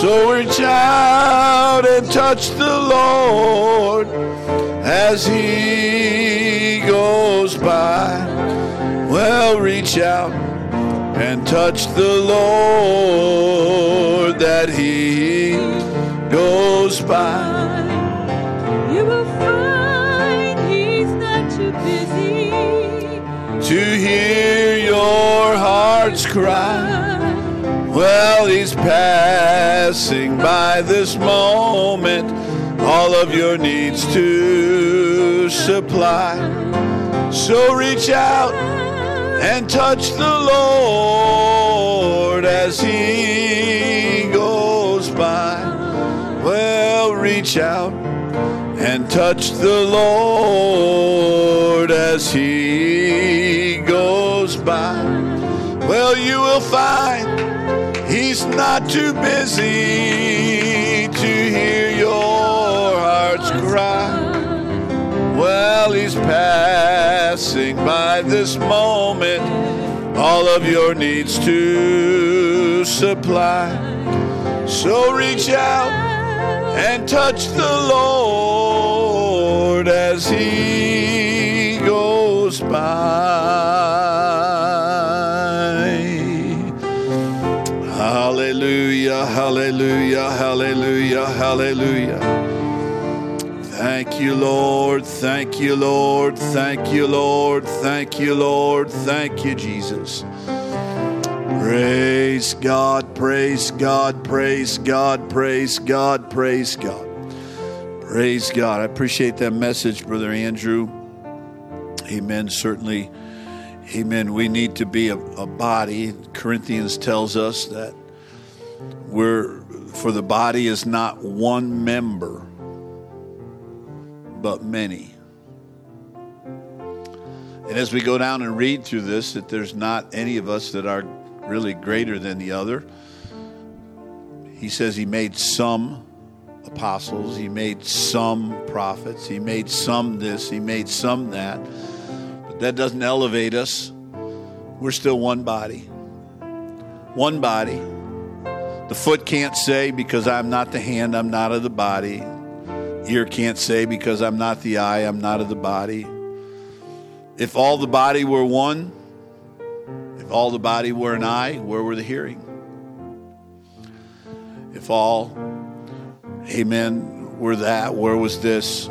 So 0.00 0.30
reach 0.30 0.60
out 0.60 1.86
and 1.88 2.10
touch 2.12 2.50
the 2.50 2.78
Lord 2.80 4.06
as 4.84 5.26
He 5.26 6.80
goes 6.80 7.56
by. 7.56 8.26
Well, 9.10 9.58
reach 9.58 9.96
out 9.96 10.32
and 11.16 11.46
touch 11.46 11.86
the 11.94 12.14
Lord 12.28 13.58
that 14.38 14.68
He 14.68 15.52
goes 16.30 17.00
by. 17.00 17.86
You 18.92 19.02
will 19.06 19.24
find 19.40 20.58
he's 20.70 21.08
not 21.08 21.50
too 21.50 21.72
busy 21.72 22.50
To 23.70 23.80
hear 23.96 24.76
your 24.76 25.56
heart's 25.56 26.26
cry. 26.26 26.95
Well, 27.96 28.46
He's 28.46 28.74
passing 28.74 30.36
by 30.36 30.82
this 30.82 31.16
moment, 31.16 32.30
all 32.82 33.14
of 33.14 33.34
your 33.34 33.56
needs 33.56 34.04
to 34.12 35.48
supply. 35.48 36.36
So 37.30 37.72
reach 37.72 38.10
out 38.10 38.52
and 39.40 39.66
touch 39.66 40.10
the 40.10 40.38
Lord 40.52 42.44
as 42.44 42.78
He 42.78 44.28
goes 44.30 45.08
by. 45.08 45.64
Well, 46.44 47.14
reach 47.14 47.56
out 47.56 47.94
and 47.94 49.10
touch 49.10 49.52
the 49.52 49.84
Lord 49.84 51.90
as 51.90 52.30
He 52.30 53.78
goes 53.86 54.54
by. 54.54 55.02
Well, 55.88 56.14
you 56.18 56.42
will 56.42 56.60
find 56.60 57.35
He's 58.08 58.44
not 58.46 58.88
too 58.88 59.12
busy 59.12 61.08
to 61.08 61.50
hear 61.56 61.90
your 61.90 62.98
heart's 62.98 63.50
cry. 63.62 64.22
Well, 65.36 65.92
He's 65.92 66.14
passing 66.14 67.76
by 67.76 68.22
this 68.22 68.56
moment, 68.56 69.42
all 70.16 70.48
of 70.48 70.66
your 70.66 70.94
needs 70.94 71.38
to 71.40 72.84
supply. 72.84 73.68
So 74.66 75.12
reach 75.12 75.50
out 75.50 76.06
and 76.76 77.08
touch 77.08 77.46
the 77.48 77.86
Lord 77.88 79.88
as 79.88 80.28
He 80.28 81.78
goes 81.78 82.60
by. 82.60 84.15
Hallelujah, 89.24 90.30
hallelujah, 90.30 91.26
hallelujah, 91.26 91.26
hallelujah. 91.26 92.56
Thank 93.76 94.20
you, 94.20 94.34
Lord. 94.34 95.06
Thank 95.06 95.60
you, 95.60 95.76
Lord. 95.76 96.38
Thank 96.38 96.92
you, 96.92 97.06
Lord. 97.06 97.66
Thank 97.66 98.18
you, 98.18 98.34
Lord. 98.34 98.90
Thank 98.90 99.44
you, 99.44 99.54
Jesus. 99.54 100.24
Praise 101.66 102.54
God, 102.54 103.14
praise 103.14 103.70
God, 103.72 104.24
praise 104.24 104.78
God, 104.78 105.28
praise 105.30 105.78
God, 105.78 106.30
praise 106.30 106.76
God. 106.76 107.06
Praise 108.02 108.50
God. 108.50 108.80
I 108.80 108.84
appreciate 108.84 109.36
that 109.38 109.52
message, 109.52 110.06
Brother 110.06 110.30
Andrew. 110.30 110.88
Amen. 112.10 112.48
Certainly, 112.48 113.10
amen. 113.94 114.32
We 114.32 114.48
need 114.48 114.76
to 114.76 114.86
be 114.86 115.08
a, 115.08 115.16
a 115.16 115.46
body. 115.46 116.14
Corinthians 116.32 116.96
tells 116.96 117.36
us 117.36 117.66
that 117.66 117.94
we're, 119.06 119.60
for 119.94 120.12
the 120.12 120.22
body 120.22 120.66
is 120.66 120.86
not 120.86 121.22
one 121.22 121.84
member, 121.84 122.40
but 124.40 124.62
many. 124.62 125.14
And 127.68 127.76
as 127.76 127.92
we 127.92 128.00
go 128.00 128.16
down 128.16 128.42
and 128.42 128.56
read 128.56 128.84
through 128.84 129.02
this, 129.02 129.32
that 129.32 129.48
there's 129.48 129.74
not 129.74 130.14
any 130.14 130.36
of 130.36 130.48
us 130.48 130.72
that 130.72 130.86
are 130.86 131.02
really 131.46 131.74
greater 131.74 132.18
than 132.18 132.38
the 132.38 132.52
other. 132.52 132.86
He 134.52 134.68
says 134.68 134.94
he 134.94 135.06
made 135.06 135.36
some 135.36 136.06
apostles, 136.64 137.36
he 137.36 137.48
made 137.48 137.84
some 137.84 138.56
prophets, 138.66 139.26
he 139.26 139.38
made 139.38 139.68
some 139.68 140.18
this, 140.18 140.48
he 140.48 140.60
made 140.60 140.88
some 140.88 141.30
that. 141.30 141.60
But 142.46 142.60
that 142.60 142.74
doesn't 142.74 143.02
elevate 143.02 143.54
us. 143.54 143.92
We're 144.80 144.92
still 144.92 145.18
one 145.18 145.42
body. 145.42 145.80
One 147.14 147.40
body. 147.40 147.80
The 148.88 148.94
foot 148.94 149.26
can't 149.26 149.56
say, 149.56 149.90
because 149.90 150.28
I'm 150.28 150.48
not 150.48 150.70
the 150.70 150.78
hand, 150.78 151.16
I'm 151.16 151.28
not 151.28 151.50
of 151.50 151.64
the 151.64 151.70
body. 151.70 152.22
Ear 153.08 153.24
can't 153.24 153.58
say, 153.58 153.84
because 153.84 154.22
I'm 154.22 154.38
not 154.38 154.62
the 154.62 154.78
eye, 154.78 155.00
I'm 155.00 155.20
not 155.20 155.40
of 155.40 155.48
the 155.48 155.56
body. 155.56 156.06
If 157.36 157.56
all 157.56 157.78
the 157.78 157.88
body 157.88 158.24
were 158.24 158.44
one, 158.44 158.92
if 160.18 160.30
all 160.30 160.52
the 160.52 160.60
body 160.60 160.92
were 160.92 161.14
an 161.14 161.24
eye, 161.24 161.58
where 161.58 161.82
were 161.82 161.96
the 161.96 162.02
hearing? 162.02 162.40
If 164.72 164.88
all, 164.88 165.36
amen, 166.48 167.38
were 167.40 167.56
that, 167.56 167.94
where 167.94 168.16
was 168.16 168.40
this? 168.40 168.88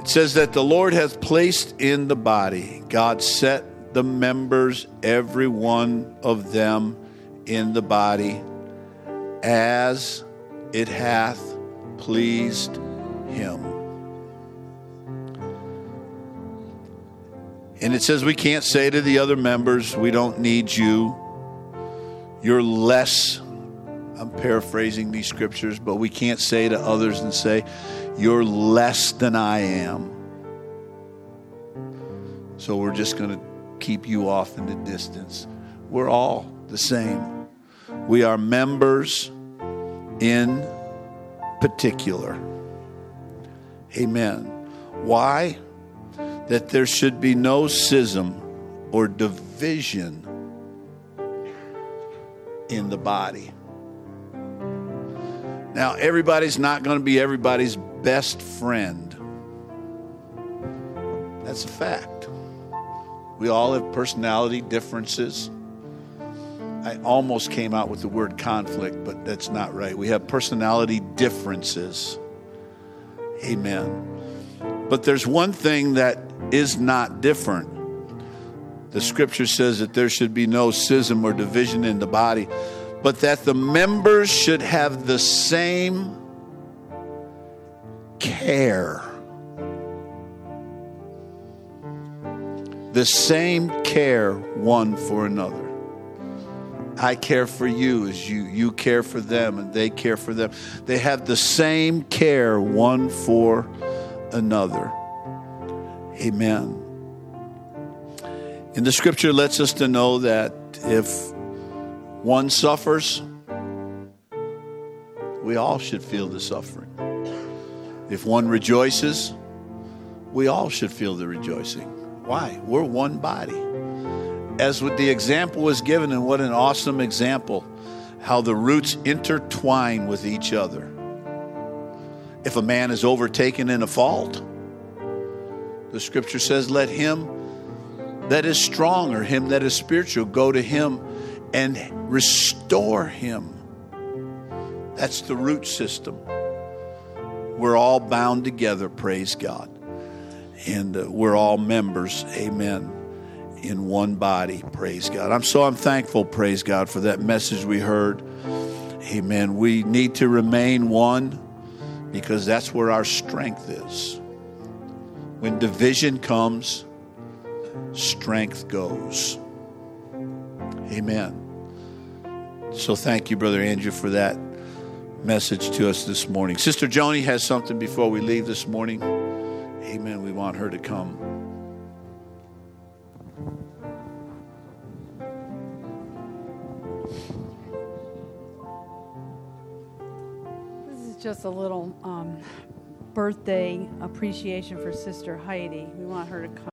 It 0.00 0.08
says 0.08 0.34
that 0.34 0.52
the 0.52 0.64
Lord 0.64 0.94
hath 0.94 1.20
placed 1.20 1.80
in 1.80 2.08
the 2.08 2.16
body, 2.16 2.82
God 2.88 3.22
set 3.22 3.94
the 3.94 4.02
members, 4.02 4.88
every 5.02 5.46
one 5.48 6.16
of 6.22 6.52
them 6.52 6.96
in 7.46 7.72
the 7.72 7.82
body, 7.82 8.40
as 9.42 10.24
it 10.72 10.88
hath 10.88 11.56
pleased 11.98 12.76
him. 13.28 13.64
And 17.80 17.94
it 17.94 18.02
says 18.02 18.24
we 18.24 18.34
can't 18.34 18.64
say 18.64 18.90
to 18.90 19.00
the 19.00 19.18
other 19.18 19.36
members, 19.36 19.96
we 19.96 20.10
don't 20.10 20.40
need 20.40 20.70
you. 20.72 21.14
You're 22.42 22.62
less. 22.62 23.38
I'm 23.38 24.30
paraphrasing 24.30 25.12
these 25.12 25.28
scriptures, 25.28 25.78
but 25.78 25.94
we 25.96 26.08
can't 26.08 26.40
say 26.40 26.68
to 26.68 26.78
others 26.78 27.20
and 27.20 27.32
say, 27.32 27.64
you're 28.16 28.44
less 28.44 29.12
than 29.12 29.36
I 29.36 29.60
am. 29.60 30.14
So 32.56 32.76
we're 32.76 32.94
just 32.94 33.16
going 33.16 33.30
to 33.30 33.40
keep 33.78 34.08
you 34.08 34.28
off 34.28 34.58
in 34.58 34.66
the 34.66 34.74
distance. 34.90 35.46
We're 35.88 36.10
all 36.10 36.52
the 36.66 36.78
same. 36.78 37.37
We 38.08 38.22
are 38.22 38.38
members 38.38 39.30
in 40.18 40.66
particular. 41.60 42.38
Amen. 43.98 44.44
Why? 45.02 45.58
That 46.48 46.70
there 46.70 46.86
should 46.86 47.20
be 47.20 47.34
no 47.34 47.66
schism 47.68 48.40
or 48.92 49.08
division 49.08 50.24
in 52.70 52.88
the 52.88 52.96
body. 52.96 53.52
Now, 55.74 55.92
everybody's 55.92 56.58
not 56.58 56.82
going 56.82 56.98
to 56.98 57.04
be 57.04 57.20
everybody's 57.20 57.76
best 57.76 58.40
friend. 58.40 59.14
That's 61.44 61.66
a 61.66 61.68
fact. 61.68 62.26
We 63.38 63.50
all 63.50 63.74
have 63.74 63.92
personality 63.92 64.62
differences. 64.62 65.50
I 66.88 66.96
almost 67.02 67.50
came 67.50 67.74
out 67.74 67.90
with 67.90 68.00
the 68.00 68.08
word 68.08 68.38
conflict, 68.38 69.04
but 69.04 69.22
that's 69.26 69.50
not 69.50 69.74
right. 69.74 69.94
We 69.94 70.08
have 70.08 70.26
personality 70.26 71.00
differences. 71.16 72.18
Amen. 73.44 74.86
But 74.88 75.02
there's 75.02 75.26
one 75.26 75.52
thing 75.52 75.94
that 75.94 76.18
is 76.50 76.78
not 76.78 77.20
different. 77.20 77.68
The 78.92 79.02
scripture 79.02 79.44
says 79.46 79.80
that 79.80 79.92
there 79.92 80.08
should 80.08 80.32
be 80.32 80.46
no 80.46 80.70
schism 80.70 81.26
or 81.26 81.34
division 81.34 81.84
in 81.84 81.98
the 81.98 82.06
body, 82.06 82.48
but 83.02 83.20
that 83.20 83.44
the 83.44 83.52
members 83.52 84.30
should 84.30 84.62
have 84.62 85.06
the 85.06 85.18
same 85.18 86.18
care. 88.18 89.02
The 92.92 93.04
same 93.04 93.68
care 93.84 94.32
one 94.32 94.96
for 94.96 95.26
another. 95.26 95.67
I 97.00 97.14
care 97.14 97.46
for 97.46 97.66
you 97.66 98.08
as 98.08 98.28
you 98.28 98.42
you 98.42 98.72
care 98.72 99.02
for 99.02 99.20
them 99.20 99.58
and 99.58 99.72
they 99.72 99.88
care 99.88 100.16
for 100.16 100.34
them. 100.34 100.50
They 100.84 100.98
have 100.98 101.26
the 101.26 101.36
same 101.36 102.02
care 102.02 102.60
one 102.60 103.08
for 103.08 103.68
another. 104.32 104.90
Amen. 106.20 106.84
And 108.74 108.84
the 108.84 108.92
scripture 108.92 109.32
lets 109.32 109.60
us 109.60 109.74
to 109.74 109.88
know 109.88 110.18
that 110.18 110.52
if 110.84 111.32
one 112.22 112.50
suffers, 112.50 113.22
we 115.42 115.56
all 115.56 115.78
should 115.78 116.02
feel 116.02 116.28
the 116.28 116.40
suffering. 116.40 116.90
If 118.10 118.24
one 118.26 118.48
rejoices, 118.48 119.32
we 120.32 120.48
all 120.48 120.68
should 120.68 120.92
feel 120.92 121.14
the 121.14 121.28
rejoicing. 121.28 121.88
Why? 122.24 122.60
We're 122.64 122.82
one 122.82 123.18
body 123.18 123.67
as 124.58 124.82
with 124.82 124.96
the 124.96 125.08
example 125.08 125.62
was 125.62 125.80
given, 125.80 126.12
and 126.12 126.24
what 126.26 126.40
an 126.40 126.52
awesome 126.52 127.00
example, 127.00 127.64
how 128.20 128.40
the 128.40 128.54
roots 128.54 128.96
intertwine 129.04 130.06
with 130.06 130.26
each 130.26 130.52
other. 130.52 130.90
If 132.44 132.56
a 132.56 132.62
man 132.62 132.90
is 132.90 133.04
overtaken 133.04 133.70
in 133.70 133.82
a 133.82 133.86
fault, 133.86 134.42
the 135.92 136.00
scripture 136.00 136.38
says, 136.38 136.70
Let 136.70 136.88
him 136.88 137.28
that 138.28 138.44
is 138.44 138.62
strong 138.62 139.14
or 139.14 139.22
him 139.22 139.48
that 139.48 139.62
is 139.62 139.74
spiritual 139.74 140.26
go 140.26 140.52
to 140.52 140.60
him 140.60 141.00
and 141.54 141.78
restore 142.10 143.06
him. 143.06 143.54
That's 144.96 145.22
the 145.22 145.36
root 145.36 145.66
system. 145.66 146.18
We're 147.56 147.76
all 147.76 148.00
bound 148.00 148.44
together, 148.44 148.88
praise 148.88 149.34
God. 149.34 149.70
And 150.66 150.96
uh, 150.96 151.06
we're 151.08 151.36
all 151.36 151.56
members, 151.56 152.24
amen 152.30 152.97
in 153.62 153.86
one 153.86 154.14
body. 154.14 154.62
Praise 154.72 155.10
God. 155.10 155.32
I'm 155.32 155.42
so 155.42 155.64
I'm 155.64 155.74
thankful, 155.74 156.24
praise 156.24 156.62
God, 156.62 156.88
for 156.88 157.00
that 157.00 157.20
message 157.20 157.64
we 157.64 157.80
heard. 157.80 158.22
Amen. 159.12 159.56
We 159.56 159.82
need 159.84 160.16
to 160.16 160.28
remain 160.28 160.88
one 160.88 161.38
because 162.12 162.44
that's 162.46 162.74
where 162.74 162.90
our 162.90 163.04
strength 163.04 163.68
is. 163.68 164.20
When 165.40 165.58
division 165.58 166.18
comes, 166.18 166.84
strength 167.92 168.68
goes. 168.68 169.38
Amen. 170.90 171.44
So 172.72 172.94
thank 172.96 173.30
you, 173.30 173.36
Brother 173.36 173.62
Andrew, 173.62 173.92
for 173.92 174.10
that 174.10 174.38
message 175.24 175.70
to 175.76 175.88
us 175.88 176.04
this 176.04 176.28
morning. 176.28 176.58
Sister 176.58 176.86
Joni 176.86 177.24
has 177.24 177.42
something 177.42 177.78
before 177.78 178.10
we 178.10 178.20
leave 178.20 178.46
this 178.46 178.66
morning. 178.66 179.02
Amen. 179.02 180.22
We 180.22 180.32
want 180.32 180.56
her 180.56 180.70
to 180.70 180.78
come. 180.78 181.27
Just 191.18 191.44
a 191.44 191.50
little 191.50 191.96
um, 192.04 192.38
birthday 193.14 193.88
appreciation 194.00 194.78
for 194.78 194.92
Sister 194.92 195.36
Heidi. 195.36 195.86
We 195.96 196.06
want 196.06 196.28
her 196.28 196.42
to 196.42 196.48
come. 196.48 196.64